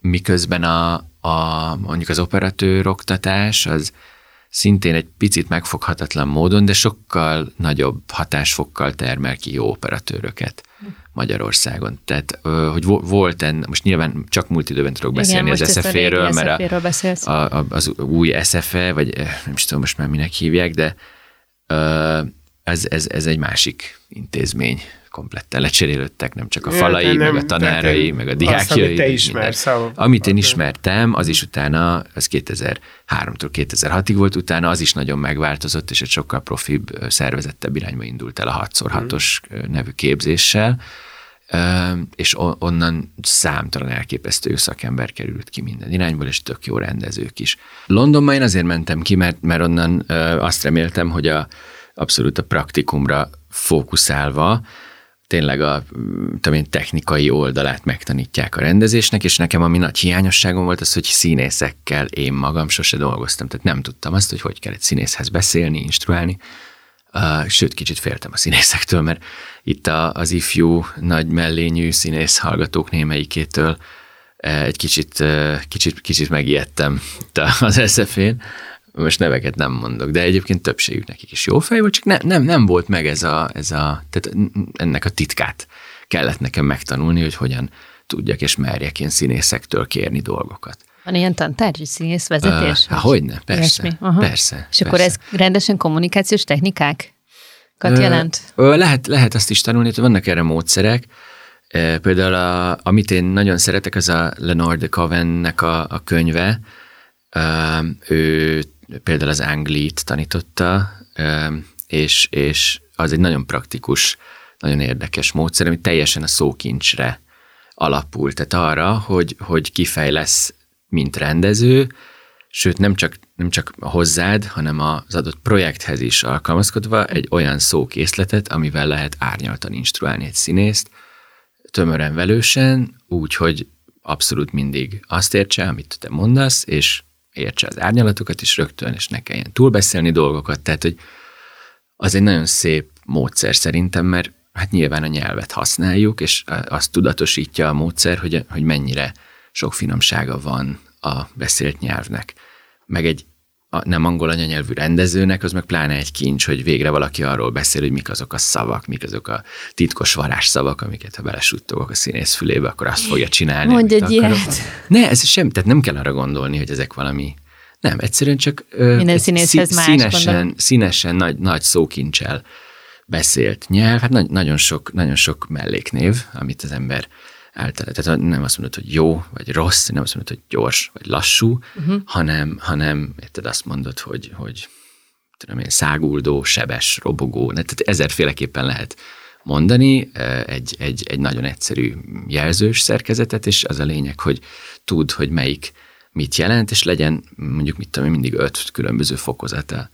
miközben 0.00 0.62
a, 0.62 0.94
a 1.20 1.76
mondjuk 1.76 2.08
az 2.08 2.18
operatőr 2.18 2.86
oktatás, 2.86 3.66
az, 3.66 3.92
szintén 4.54 4.94
egy 4.94 5.06
picit 5.18 5.48
megfoghatatlan 5.48 6.28
módon, 6.28 6.64
de 6.64 6.72
sokkal 6.72 7.52
nagyobb 7.56 8.10
hatásfokkal 8.10 8.92
termel 8.92 9.36
ki 9.36 9.52
jó 9.52 9.68
operatőröket 9.68 10.62
Magyarországon. 11.12 11.98
Tehát, 12.04 12.38
hogy 12.72 12.84
volt 12.84 13.42
en, 13.42 13.64
most 13.68 13.82
nyilván 13.82 14.24
csak 14.28 14.48
múlt 14.48 14.70
időben 14.70 14.92
tudok 14.92 15.14
beszélni 15.14 15.50
Igen, 15.50 15.66
az 15.66 15.72
SFE-ről, 15.72 16.30
mert 16.30 16.72
a, 17.26 17.30
a, 17.30 17.58
a, 17.58 17.66
az 17.68 17.88
új 17.98 18.34
SFE, 18.42 18.92
vagy 18.92 19.16
nem 19.16 19.54
is 19.54 19.64
tudom 19.64 19.80
most 19.80 19.98
már 19.98 20.08
minek 20.08 20.32
hívják, 20.32 20.74
de 20.74 20.94
ez, 22.62 22.86
ez, 22.90 23.06
ez 23.08 23.26
egy 23.26 23.38
másik 23.38 24.00
intézmény 24.08 24.80
kompletten 25.14 25.60
lecserélődtek, 25.60 26.34
nem 26.34 26.48
csak 26.48 26.66
a 26.66 26.70
falai, 26.70 27.16
nem, 27.16 27.16
meg 27.16 27.42
a 27.42 27.46
tanárai, 27.46 28.10
meg 28.10 28.28
a 28.28 28.34
diákjai. 28.34 28.58
Azt, 28.60 28.72
amit 28.72 28.96
te 28.96 29.08
ismersz. 29.08 29.66
Amit 29.94 30.26
én 30.26 30.36
ismertem, 30.36 31.14
az 31.14 31.28
is 31.28 31.42
utána, 31.42 32.02
az 32.14 32.28
2003-tól 32.30 33.48
2006-ig 33.52 34.14
volt 34.14 34.36
utána, 34.36 34.68
az 34.68 34.80
is 34.80 34.92
nagyon 34.92 35.18
megváltozott, 35.18 35.90
és 35.90 36.02
egy 36.02 36.08
sokkal 36.08 36.42
profibb, 36.42 36.84
szervezettebb 37.08 37.76
irányba 37.76 38.02
indult 38.04 38.38
el 38.38 38.48
a 38.48 38.66
6x6-os 38.66 39.40
mm. 39.54 39.72
nevű 39.72 39.90
képzéssel, 39.90 40.80
és 42.14 42.34
onnan 42.58 43.14
számtalan 43.22 43.88
elképesztő 43.88 44.56
szakember 44.56 45.12
került 45.12 45.50
ki 45.50 45.60
minden 45.60 45.92
irányból, 45.92 46.26
és 46.26 46.42
tök 46.42 46.66
jó 46.66 46.78
rendezők 46.78 47.40
is. 47.40 47.56
Londonban 47.86 48.34
én 48.34 48.42
azért 48.42 48.66
mentem 48.66 49.00
ki, 49.00 49.14
mert, 49.14 49.36
mert 49.40 49.62
onnan 49.62 50.04
azt 50.38 50.62
reméltem, 50.62 51.10
hogy 51.10 51.26
a, 51.26 51.48
abszolút 51.94 52.38
a 52.38 52.42
praktikumra 52.42 53.30
fókuszálva 53.48 54.60
tényleg 55.26 55.60
a 55.60 55.82
tudom 56.40 56.58
én, 56.58 56.70
technikai 56.70 57.30
oldalát 57.30 57.84
megtanítják 57.84 58.56
a 58.56 58.60
rendezésnek, 58.60 59.24
és 59.24 59.36
nekem 59.36 59.62
ami 59.62 59.78
nagy 59.78 59.98
hiányosságom 59.98 60.64
volt 60.64 60.80
az, 60.80 60.92
hogy 60.92 61.04
színészekkel 61.04 62.06
én 62.06 62.32
magam 62.32 62.68
sose 62.68 62.96
dolgoztam, 62.96 63.48
tehát 63.48 63.64
nem 63.64 63.82
tudtam 63.82 64.14
azt, 64.14 64.30
hogy 64.30 64.40
hogy 64.40 64.58
kell 64.58 64.72
egy 64.72 64.80
színészhez 64.80 65.28
beszélni, 65.28 65.80
instruálni, 65.80 66.36
uh, 67.12 67.48
sőt, 67.48 67.74
kicsit 67.74 67.98
féltem 67.98 68.30
a 68.34 68.36
színészektől, 68.36 69.00
mert 69.00 69.24
itt 69.62 69.86
a, 69.86 70.12
az 70.12 70.30
ifjú, 70.30 70.86
nagy 71.00 71.26
mellényű 71.26 71.90
színész 71.90 72.38
hallgatók 72.38 72.90
némelyikétől 72.90 73.76
egy 74.36 74.76
kicsit, 74.76 75.24
kicsit, 75.68 76.00
kicsit 76.00 76.28
megijedtem 76.28 77.00
az 77.60 77.78
eszefén, 77.78 78.42
most 78.94 79.18
neveket 79.18 79.54
nem 79.54 79.72
mondok, 79.72 80.10
de 80.10 80.20
egyébként 80.20 80.62
többségük 80.62 81.06
nekik 81.06 81.32
is 81.32 81.46
jó 81.46 81.58
fej 81.58 81.80
volt, 81.80 81.92
csak 81.92 82.04
ne, 82.04 82.16
nem, 82.22 82.42
nem 82.42 82.66
volt 82.66 82.88
meg 82.88 83.06
ez 83.06 83.22
a, 83.22 83.50
ez 83.54 83.70
a, 83.70 84.02
tehát 84.10 84.38
ennek 84.72 85.04
a 85.04 85.08
titkát 85.08 85.66
kellett 86.06 86.40
nekem 86.40 86.64
megtanulni, 86.64 87.20
hogy 87.20 87.34
hogyan 87.34 87.70
tudjak 88.06 88.40
és 88.40 88.56
merjek 88.56 89.00
én 89.00 89.10
színészektől 89.10 89.86
kérni 89.86 90.20
dolgokat. 90.20 90.84
Van 91.04 91.14
ilyen 91.14 91.34
tantárgy, 91.34 91.84
színészvezetés? 91.84 92.86
Uh, 92.90 92.96
hogyne, 92.98 93.40
persze, 93.44 93.96
persze. 94.18 94.68
És 94.70 94.78
persze. 94.78 94.84
akkor 94.86 95.00
ez 95.00 95.16
rendesen 95.30 95.76
kommunikációs 95.76 96.44
technikák? 96.44 97.12
Kat 97.78 97.98
jelent? 97.98 98.40
Ö, 98.54 98.76
lehet, 98.76 99.06
lehet 99.06 99.34
azt 99.34 99.50
is 99.50 99.60
tanulni, 99.60 99.88
hogy 99.88 99.98
vannak 99.98 100.26
erre 100.26 100.42
módszerek. 100.42 101.04
Például, 102.02 102.34
a, 102.34 102.78
amit 102.82 103.10
én 103.10 103.24
nagyon 103.24 103.58
szeretek, 103.58 103.94
az 103.94 104.08
a 104.08 104.32
Leonard 104.36 104.80
de 104.80 104.86
Covennek 104.86 105.62
a, 105.62 105.86
a 105.88 106.00
könyve. 106.04 106.60
Ő 108.08 108.62
például 109.02 109.30
az 109.30 109.40
Anglit 109.40 110.04
tanította, 110.04 110.92
és, 111.86 112.28
és 112.30 112.80
az 112.96 113.12
egy 113.12 113.20
nagyon 113.20 113.46
praktikus, 113.46 114.16
nagyon 114.58 114.80
érdekes 114.80 115.32
módszer, 115.32 115.66
ami 115.66 115.80
teljesen 115.80 116.22
a 116.22 116.26
szókincsre 116.26 117.20
alapul. 117.74 118.32
Tehát 118.32 118.68
arra, 118.70 118.98
hogy, 118.98 119.36
hogy 119.38 119.72
kifejlesz, 119.72 120.54
mint 120.88 121.16
rendező, 121.16 121.88
sőt 122.48 122.78
nem 122.78 122.94
csak, 122.94 123.18
nem 123.34 123.50
csak 123.50 123.72
hozzád, 123.80 124.44
hanem 124.44 124.80
az 124.80 125.14
adott 125.14 125.38
projekthez 125.42 126.00
is 126.00 126.22
alkalmazkodva 126.22 127.04
egy 127.04 127.26
olyan 127.30 127.58
szókészletet, 127.58 128.48
amivel 128.48 128.86
lehet 128.86 129.16
árnyaltan 129.18 129.72
instruálni 129.72 130.24
egy 130.24 130.34
színészt, 130.34 130.90
tömören 131.70 132.14
velősen, 132.14 133.02
úgy, 133.08 133.34
hogy 133.34 133.66
abszolút 134.02 134.52
mindig 134.52 135.04
azt 135.06 135.34
értse, 135.34 135.68
amit 135.68 135.96
te 136.00 136.08
mondasz, 136.10 136.66
és 136.66 137.02
értse 137.34 137.66
az 137.66 137.80
árnyalatokat 137.80 138.42
is 138.42 138.56
rögtön, 138.56 138.92
és 138.92 139.08
ne 139.08 139.20
kelljen 139.20 139.52
túlbeszélni 139.52 140.10
dolgokat, 140.10 140.60
tehát 140.60 140.82
hogy 140.82 140.96
az 141.96 142.14
egy 142.14 142.22
nagyon 142.22 142.46
szép 142.46 142.90
módszer 143.04 143.56
szerintem, 143.56 144.06
mert 144.06 144.32
hát 144.52 144.70
nyilván 144.70 145.02
a 145.02 145.06
nyelvet 145.06 145.52
használjuk, 145.52 146.20
és 146.20 146.44
azt 146.68 146.92
tudatosítja 146.92 147.68
a 147.68 147.72
módszer, 147.72 148.18
hogy, 148.18 148.44
hogy 148.48 148.62
mennyire 148.62 149.14
sok 149.52 149.74
finomsága 149.74 150.40
van 150.40 150.80
a 151.00 151.22
beszélt 151.34 151.78
nyelvnek. 151.80 152.34
Meg 152.86 153.06
egy 153.06 153.26
a 153.74 153.82
nem 153.84 154.04
angol 154.04 154.30
anyanyelvű 154.30 154.72
rendezőnek, 154.72 155.42
az 155.42 155.52
meg 155.52 155.64
pláne 155.64 155.96
egy 155.96 156.12
kincs, 156.12 156.46
hogy 156.46 156.64
végre 156.64 156.90
valaki 156.90 157.22
arról 157.22 157.50
beszél, 157.50 157.80
hogy 157.80 157.92
mik 157.92 158.10
azok 158.10 158.32
a 158.32 158.38
szavak, 158.38 158.86
mik 158.86 159.02
azok 159.02 159.28
a 159.28 159.42
titkos 159.74 160.14
varázsszavak, 160.14 160.80
amiket 160.80 161.16
ha 161.16 161.22
belesuttogok 161.22 161.90
a 161.90 161.94
színész 161.94 162.34
fülébe, 162.34 162.68
akkor 162.68 162.86
azt 162.86 163.06
fogja 163.06 163.28
csinálni. 163.28 163.72
Mondj 163.72 163.94
egy 163.94 164.10
ilyet. 164.10 164.62
Ne, 164.88 165.08
ez 165.08 165.24
sem, 165.24 165.50
tehát 165.50 165.68
nem 165.68 165.80
kell 165.80 165.96
arra 165.96 166.12
gondolni, 166.12 166.56
hogy 166.56 166.70
ezek 166.70 166.94
valami 166.94 167.34
nem, 167.80 167.96
egyszerűen 168.00 168.36
csak 168.36 168.64
Minden 168.76 169.18
színészhez 169.18 169.68
szí- 169.68 169.76
más, 169.76 169.84
színesen, 169.84 170.54
színesen 170.56 171.16
nagy, 171.16 171.38
nagy 171.38 171.62
szókincsel 171.62 172.42
beszélt 173.06 173.66
nyelv, 173.68 174.00
hát 174.00 174.10
nagy, 174.10 174.30
nagyon, 174.30 174.56
sok, 174.56 174.92
nagyon 174.92 175.14
sok 175.14 175.46
melléknév, 175.48 176.16
amit 176.32 176.62
az 176.62 176.72
ember 176.72 177.08
általában, 177.54 178.02
tehát 178.02 178.20
nem 178.20 178.42
azt 178.42 178.58
mondod, 178.58 178.74
hogy 178.74 178.92
jó, 178.92 179.24
vagy 179.30 179.52
rossz, 179.52 179.88
nem 179.88 180.02
azt 180.02 180.14
mondod, 180.14 180.36
hogy 180.36 180.44
gyors, 180.48 180.90
vagy 180.92 181.06
lassú, 181.06 181.58
uh-huh. 181.76 182.02
hanem, 182.04 182.58
hanem 182.60 183.14
érted, 183.22 183.46
azt 183.46 183.64
mondod, 183.64 183.98
hogy, 183.98 184.32
hogy 184.34 184.68
tudom 185.36 185.58
én, 185.58 185.68
száguldó, 185.68 186.42
sebes, 186.42 187.00
robogó, 187.02 187.52
tehát 187.52 187.80
ezerféleképpen 187.80 188.66
lehet 188.66 188.96
mondani 189.42 190.10
egy, 190.46 190.76
egy, 190.78 191.02
egy 191.04 191.18
nagyon 191.20 191.44
egyszerű 191.44 191.94
jelzős 192.26 192.80
szerkezetet, 192.80 193.46
és 193.46 193.64
az 193.64 193.78
a 193.78 193.84
lényeg, 193.84 194.20
hogy 194.20 194.40
tud, 194.84 195.10
hogy 195.10 195.30
melyik 195.30 195.72
mit 196.12 196.36
jelent, 196.36 196.70
és 196.70 196.82
legyen 196.82 197.24
mondjuk, 197.36 197.76
mit 197.76 197.88
tudom 197.88 198.10
mindig 198.10 198.34
öt 198.34 198.70
különböző 198.72 199.14
fokozata 199.14 199.90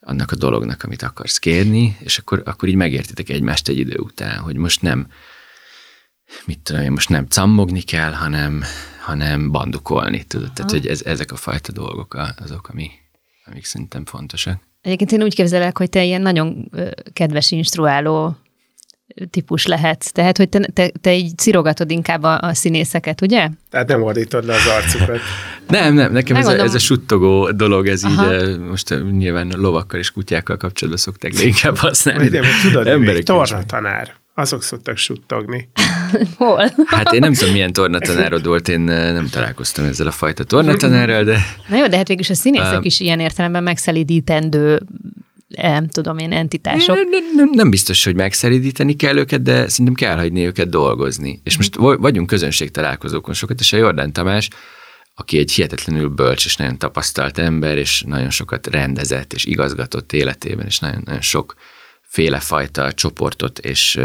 annak 0.00 0.30
a 0.30 0.36
dolognak, 0.36 0.82
amit 0.82 1.02
akarsz 1.02 1.38
kérni, 1.38 1.96
és 2.00 2.18
akkor, 2.18 2.42
akkor 2.44 2.68
így 2.68 2.74
megértitek 2.74 3.28
egymást 3.28 3.68
egy 3.68 3.78
idő 3.78 3.96
után, 3.98 4.38
hogy 4.38 4.56
most 4.56 4.82
nem 4.82 5.06
mit 6.44 6.58
tudom 6.58 6.82
én, 6.82 6.90
most 6.90 7.08
nem 7.08 7.26
cammogni 7.26 7.80
kell, 7.80 8.12
hanem, 8.12 8.62
hanem 9.00 9.50
bandukolni, 9.50 10.24
tudod? 10.24 10.52
Tehát, 10.52 10.70
hogy 10.70 10.86
ez, 10.86 11.02
ezek 11.04 11.32
a 11.32 11.36
fajta 11.36 11.72
dolgok 11.72 12.18
azok, 12.44 12.68
ami, 12.68 12.90
amik 13.46 13.64
szerintem 13.64 14.04
fontosak. 14.04 14.68
Egyébként 14.80 15.12
én 15.12 15.22
úgy 15.22 15.34
képzelek, 15.34 15.78
hogy 15.78 15.88
te 15.88 16.04
ilyen 16.04 16.22
nagyon 16.22 16.70
kedves 17.12 17.50
instruáló 17.50 18.36
típus 19.30 19.66
lehetsz. 19.66 20.10
Tehát, 20.10 20.36
hogy 20.36 20.48
te, 20.48 20.60
te, 20.72 20.90
te 21.00 21.14
így 21.14 21.38
cirogatod 21.38 21.90
inkább 21.90 22.22
a, 22.22 22.40
a 22.40 22.54
színészeket, 22.54 23.20
ugye? 23.20 23.48
Tehát 23.70 23.88
nem 23.88 24.02
ordítod 24.02 24.44
le 24.44 24.54
az 24.54 24.66
arcukat. 24.66 25.20
nem, 25.68 25.94
nem, 25.94 26.12
nekem 26.12 26.36
ez 26.36 26.46
a, 26.46 26.58
ez 26.58 26.74
a 26.74 26.78
suttogó 26.78 27.50
dolog, 27.50 27.86
ez 27.86 28.04
Aha. 28.04 28.34
így 28.34 28.58
most 28.58 28.94
nyilván 29.10 29.52
lovakkal 29.56 29.98
és 29.98 30.10
kutyákkal 30.10 30.56
kapcsolatban 30.56 31.02
szokták 31.02 31.32
de 31.32 31.42
inkább 31.42 31.76
használni. 31.76 32.28
De, 32.28 32.40
de 32.40 32.46
tudod, 32.62 32.86
Emberek 32.86 33.22
tornatanár 33.22 34.14
azok 34.40 34.62
szoktak 34.62 34.96
suttogni. 34.96 35.68
Hol? 36.36 36.72
Hát 36.86 37.12
én 37.12 37.20
nem 37.20 37.32
tudom, 37.32 37.52
milyen 37.52 37.72
tornatanárod 37.72 38.46
volt, 38.46 38.68
én 38.68 38.80
nem 38.80 39.28
találkoztam 39.30 39.84
ezzel 39.84 40.06
a 40.06 40.10
fajta 40.10 40.44
tornatanárral, 40.44 41.24
de... 41.24 41.38
Na 41.68 41.76
jó, 41.76 41.86
de 41.86 41.96
hát 41.96 42.08
végülis 42.08 42.30
a 42.30 42.34
színészek 42.34 42.78
um, 42.78 42.84
is 42.84 43.00
ilyen 43.00 43.20
értelemben 43.20 43.62
megszelidítendő 43.62 44.80
nem 45.56 45.88
tudom 45.88 46.18
én, 46.18 46.32
entitások. 46.32 46.94
Nem, 46.96 47.08
nem, 47.08 47.24
nem, 47.34 47.50
nem 47.52 47.70
biztos, 47.70 48.04
hogy 48.04 48.14
megszeridíteni 48.14 48.96
kell 48.96 49.16
őket, 49.16 49.42
de 49.42 49.68
szerintem 49.68 49.94
kell 49.94 50.16
hagyni 50.16 50.46
őket 50.46 50.68
dolgozni. 50.68 51.40
És 51.44 51.56
most 51.56 51.76
vagyunk 51.76 52.26
közönségtalálkozókon 52.26 53.34
sokat, 53.34 53.60
és 53.60 53.72
a 53.72 53.76
Jordán 53.76 54.12
Tamás, 54.12 54.48
aki 55.14 55.38
egy 55.38 55.52
hihetetlenül 55.52 56.08
bölcs 56.08 56.44
és 56.44 56.56
nagyon 56.56 56.78
tapasztalt 56.78 57.38
ember, 57.38 57.78
és 57.78 58.02
nagyon 58.06 58.30
sokat 58.30 58.66
rendezett 58.66 59.32
és 59.32 59.44
igazgatott 59.44 60.12
életében, 60.12 60.66
és 60.66 60.78
nagyon, 60.78 61.02
nagyon 61.04 61.20
sok 61.20 61.54
félefajta 62.10 62.92
csoportot 62.92 63.58
és, 63.58 64.00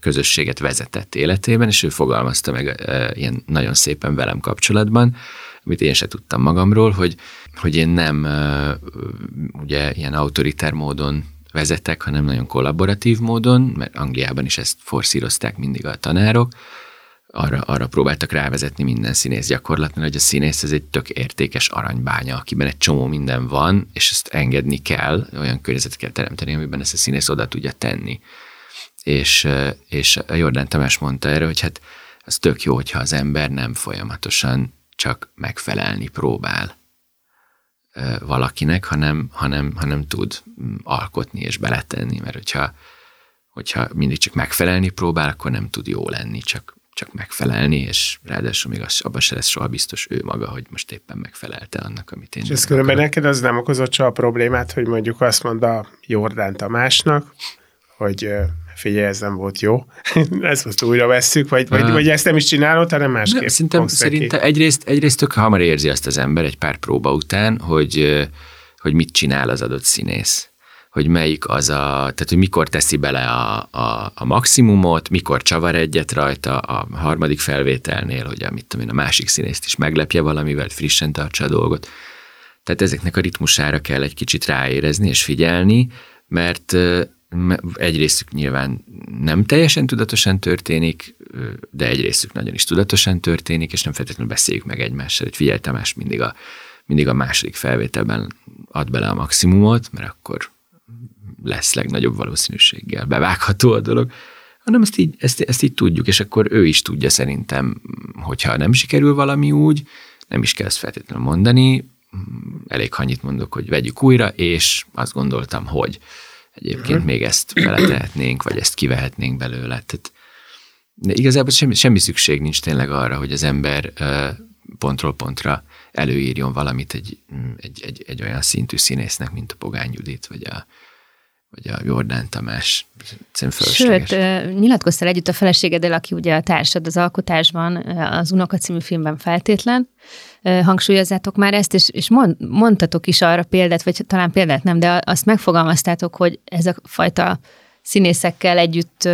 közösséget 0.00 0.58
vezetett 0.58 1.14
életében, 1.14 1.68
és 1.68 1.82
ő 1.82 1.88
fogalmazta 1.88 2.52
meg 2.52 2.84
ilyen 3.14 3.42
nagyon 3.46 3.74
szépen 3.74 4.14
velem 4.14 4.40
kapcsolatban, 4.40 5.16
amit 5.64 5.80
én 5.80 5.94
se 5.94 6.06
tudtam 6.06 6.42
magamról, 6.42 6.90
hogy, 6.90 7.16
hogy 7.54 7.76
én 7.76 7.88
nem 7.88 8.26
ugye 9.52 9.92
ilyen 9.92 10.14
autoritár 10.14 10.72
módon 10.72 11.24
vezetek, 11.52 12.02
hanem 12.02 12.24
nagyon 12.24 12.46
kollaboratív 12.46 13.18
módon, 13.18 13.60
mert 13.60 13.96
Angliában 13.96 14.44
is 14.44 14.58
ezt 14.58 14.76
forszírozták 14.80 15.56
mindig 15.56 15.86
a 15.86 15.94
tanárok, 15.94 16.52
arra, 17.32 17.60
arra 17.60 17.86
próbáltak 17.86 18.32
rávezetni 18.32 18.84
minden 18.84 19.14
színész 19.14 19.46
gyakorlatban, 19.46 20.02
hogy 20.02 20.16
a 20.16 20.18
színész 20.18 20.62
ez 20.62 20.72
egy 20.72 20.82
tök 20.82 21.08
értékes 21.08 21.68
aranybánya, 21.68 22.36
akiben 22.36 22.66
egy 22.66 22.78
csomó 22.78 23.06
minden 23.06 23.46
van, 23.46 23.90
és 23.92 24.10
ezt 24.10 24.28
engedni 24.28 24.78
kell, 24.78 25.26
olyan 25.38 25.60
környezetet 25.60 25.98
kell 25.98 26.10
teremteni, 26.10 26.54
amiben 26.54 26.80
ezt 26.80 26.94
a 26.94 26.96
színész 26.96 27.28
oda 27.28 27.48
tudja 27.48 27.72
tenni. 27.72 28.20
És, 29.02 29.48
és 29.88 30.16
a 30.16 30.34
Jordán 30.34 30.68
Tamás 30.68 30.98
mondta 30.98 31.28
erre, 31.28 31.44
hogy 31.44 31.60
hát 31.60 31.80
az 32.24 32.38
tök 32.38 32.62
jó, 32.62 32.74
hogyha 32.74 32.98
az 32.98 33.12
ember 33.12 33.50
nem 33.50 33.74
folyamatosan 33.74 34.74
csak 34.96 35.32
megfelelni 35.34 36.08
próbál 36.08 36.76
valakinek, 38.20 38.84
hanem, 38.84 39.28
hanem, 39.32 39.72
hanem 39.76 40.06
tud 40.06 40.42
mm, 40.62 40.74
alkotni 40.82 41.40
és 41.40 41.56
beletenni, 41.56 42.18
mert 42.18 42.34
hogyha, 42.34 42.74
hogyha 43.48 43.88
mindig 43.94 44.18
csak 44.18 44.34
megfelelni 44.34 44.88
próbál, 44.88 45.28
akkor 45.28 45.50
nem 45.50 45.70
tud 45.70 45.86
jó 45.86 46.08
lenni, 46.08 46.38
csak 46.38 46.80
csak 46.94 47.12
megfelelni, 47.12 47.78
és 47.78 48.18
ráadásul 48.24 48.70
még 48.72 48.80
az, 48.80 49.00
abban 49.02 49.20
se 49.20 49.34
lesz 49.34 49.46
soha 49.46 49.66
biztos 49.66 50.06
ő 50.10 50.20
maga, 50.24 50.48
hogy 50.48 50.66
most 50.70 50.92
éppen 50.92 51.18
megfelelte 51.18 51.78
annak, 51.78 52.10
amit 52.10 52.36
én 52.36 52.42
És 52.42 52.50
ez 52.50 52.64
különben 52.64 52.96
neked 52.96 53.24
az 53.24 53.40
nem 53.40 53.56
okozott 53.56 53.92
soha 53.92 54.10
problémát, 54.10 54.72
hogy 54.72 54.86
mondjuk 54.86 55.20
azt 55.20 55.42
mond 55.42 55.62
a 55.62 55.86
Jordán 56.06 56.56
Tamásnak, 56.56 57.34
hogy 57.96 58.28
figyelj, 58.74 59.06
ez 59.06 59.20
nem 59.20 59.36
volt 59.36 59.60
jó, 59.60 59.84
ezt 60.40 60.64
most 60.64 60.82
újra 60.82 61.06
vesszük, 61.06 61.48
vagy, 61.48 61.68
vagy, 61.68 61.90
vagy 61.90 62.08
ezt 62.08 62.24
nem 62.24 62.36
is 62.36 62.44
csinálod, 62.44 62.90
hanem 62.90 63.10
másképp. 63.10 63.40
Nem, 63.40 63.48
szerintem, 63.48 63.86
szerintem 63.86 64.40
egyrészt, 64.42 64.88
egyrészt 64.88 65.18
tök 65.18 65.32
hamar 65.32 65.60
érzi 65.60 65.88
azt 65.88 66.06
az 66.06 66.18
ember 66.18 66.44
egy 66.44 66.58
pár 66.58 66.76
próba 66.76 67.12
után, 67.12 67.58
hogy, 67.58 68.26
hogy 68.76 68.92
mit 68.92 69.12
csinál 69.12 69.48
az 69.48 69.62
adott 69.62 69.84
színész 69.84 70.51
hogy 70.92 71.06
melyik 71.06 71.48
az 71.48 71.68
a, 71.68 71.74
tehát 71.84 72.28
hogy 72.28 72.38
mikor 72.38 72.68
teszi 72.68 72.96
bele 72.96 73.24
a, 73.24 73.68
a, 73.70 74.12
a 74.14 74.24
maximumot, 74.24 75.08
mikor 75.08 75.42
csavar 75.42 75.74
egyet 75.74 76.12
rajta 76.12 76.58
a 76.58 76.96
harmadik 76.96 77.40
felvételnél, 77.40 78.26
hogy 78.26 78.42
a, 78.44 78.50
mit 78.50 78.66
tudom 78.66 78.86
én, 78.86 78.92
a 78.92 78.94
másik 78.94 79.28
színészt 79.28 79.64
is 79.64 79.76
meglepje 79.76 80.20
valamivel, 80.20 80.68
frissen 80.68 81.12
tartsa 81.12 81.44
a 81.44 81.48
dolgot. 81.48 81.88
Tehát 82.62 82.82
ezeknek 82.82 83.16
a 83.16 83.20
ritmusára 83.20 83.80
kell 83.80 84.02
egy 84.02 84.14
kicsit 84.14 84.46
ráérezni 84.46 85.08
és 85.08 85.24
figyelni, 85.24 85.88
mert 86.28 86.72
egy 87.74 87.96
részük 87.96 88.32
nyilván 88.32 88.84
nem 89.20 89.44
teljesen 89.44 89.86
tudatosan 89.86 90.38
történik, 90.38 91.16
de 91.70 91.88
egy 91.88 92.00
részük 92.00 92.32
nagyon 92.32 92.54
is 92.54 92.64
tudatosan 92.64 93.20
történik, 93.20 93.72
és 93.72 93.82
nem 93.82 93.92
feltétlenül 93.92 94.32
beszéljük 94.32 94.64
meg 94.64 94.80
egymással, 94.80 95.26
hogy 95.26 95.36
figyelj 95.36 95.58
Tamás 95.58 95.94
mindig 95.94 96.20
a, 96.20 96.34
mindig 96.86 97.08
a 97.08 97.12
második 97.12 97.54
felvételben 97.54 98.32
ad 98.66 98.90
bele 98.90 99.08
a 99.08 99.14
maximumot, 99.14 99.92
mert 99.92 100.08
akkor 100.08 100.50
lesz 101.44 101.74
legnagyobb 101.74 102.16
valószínűséggel 102.16 103.04
bevágható 103.04 103.72
a 103.72 103.80
dolog, 103.80 104.12
hanem 104.64 104.82
ezt 104.82 104.98
így, 104.98 105.14
ezt, 105.18 105.40
ezt 105.40 105.62
így 105.62 105.74
tudjuk, 105.74 106.06
és 106.06 106.20
akkor 106.20 106.46
ő 106.50 106.66
is 106.66 106.82
tudja 106.82 107.10
szerintem, 107.10 107.80
hogyha 108.12 108.56
nem 108.56 108.72
sikerül 108.72 109.14
valami 109.14 109.52
úgy, 109.52 109.82
nem 110.28 110.42
is 110.42 110.52
kell 110.52 110.66
ezt 110.66 110.76
feltétlenül 110.78 111.24
mondani, 111.24 111.90
elég 112.68 112.88
annyit 112.96 113.22
mondok, 113.22 113.52
hogy 113.52 113.68
vegyük 113.68 114.02
újra, 114.02 114.28
és 114.28 114.84
azt 114.92 115.12
gondoltam, 115.12 115.66
hogy 115.66 115.98
egyébként 116.52 116.88
uh-huh. 116.88 117.04
még 117.04 117.22
ezt 117.22 117.54
beletehetnénk, 117.54 118.42
vagy 118.42 118.58
ezt 118.58 118.74
kivehetnénk 118.74 119.36
belőle. 119.36 119.82
Tehát, 119.86 120.12
de 120.94 121.12
igazából 121.12 121.50
semmi, 121.50 121.74
semmi 121.74 121.98
szükség 121.98 122.40
nincs 122.40 122.60
tényleg 122.60 122.90
arra, 122.90 123.16
hogy 123.16 123.32
az 123.32 123.42
ember 123.42 123.92
pontról 124.78 125.14
pontra 125.14 125.64
előírjon 125.92 126.52
valamit 126.52 126.94
egy, 126.94 127.18
egy, 127.56 127.82
egy, 127.84 128.04
egy 128.06 128.22
olyan 128.22 128.42
szintű 128.42 128.76
színésznek, 128.76 129.32
mint 129.32 129.52
a 129.52 129.56
Pogány 129.56 129.92
Judit, 129.92 130.26
vagy 130.26 130.46
a, 130.46 130.66
vagy 131.54 131.72
a 131.72 131.80
Jordán 131.84 132.26
Tamás. 132.30 132.86
Sőt, 133.50 134.10
nyilatkoztál 134.58 135.08
együtt 135.08 135.28
a 135.28 135.32
feleségeddel, 135.32 135.92
aki 135.92 136.14
ugye 136.14 136.34
a 136.34 136.40
társad 136.40 136.86
az 136.86 136.96
alkotásban, 136.96 137.76
az 137.96 138.32
Unoka 138.32 138.56
című 138.56 138.80
filmben 138.80 139.16
feltétlen. 139.16 139.88
Hangsúlyozzátok 140.42 141.36
már 141.36 141.54
ezt, 141.54 141.74
és, 141.74 141.88
és 141.88 142.10
mond, 142.10 142.36
mondtatok 142.48 143.06
is 143.06 143.22
arra 143.22 143.42
példát, 143.42 143.82
vagy 143.82 144.04
talán 144.06 144.30
példát 144.30 144.62
nem, 144.62 144.78
de 144.78 145.00
azt 145.04 145.24
megfogalmaztátok, 145.24 146.16
hogy 146.16 146.40
ez 146.44 146.66
a 146.66 146.74
fajta 146.82 147.38
színészekkel 147.82 148.58
együtt 148.58 149.08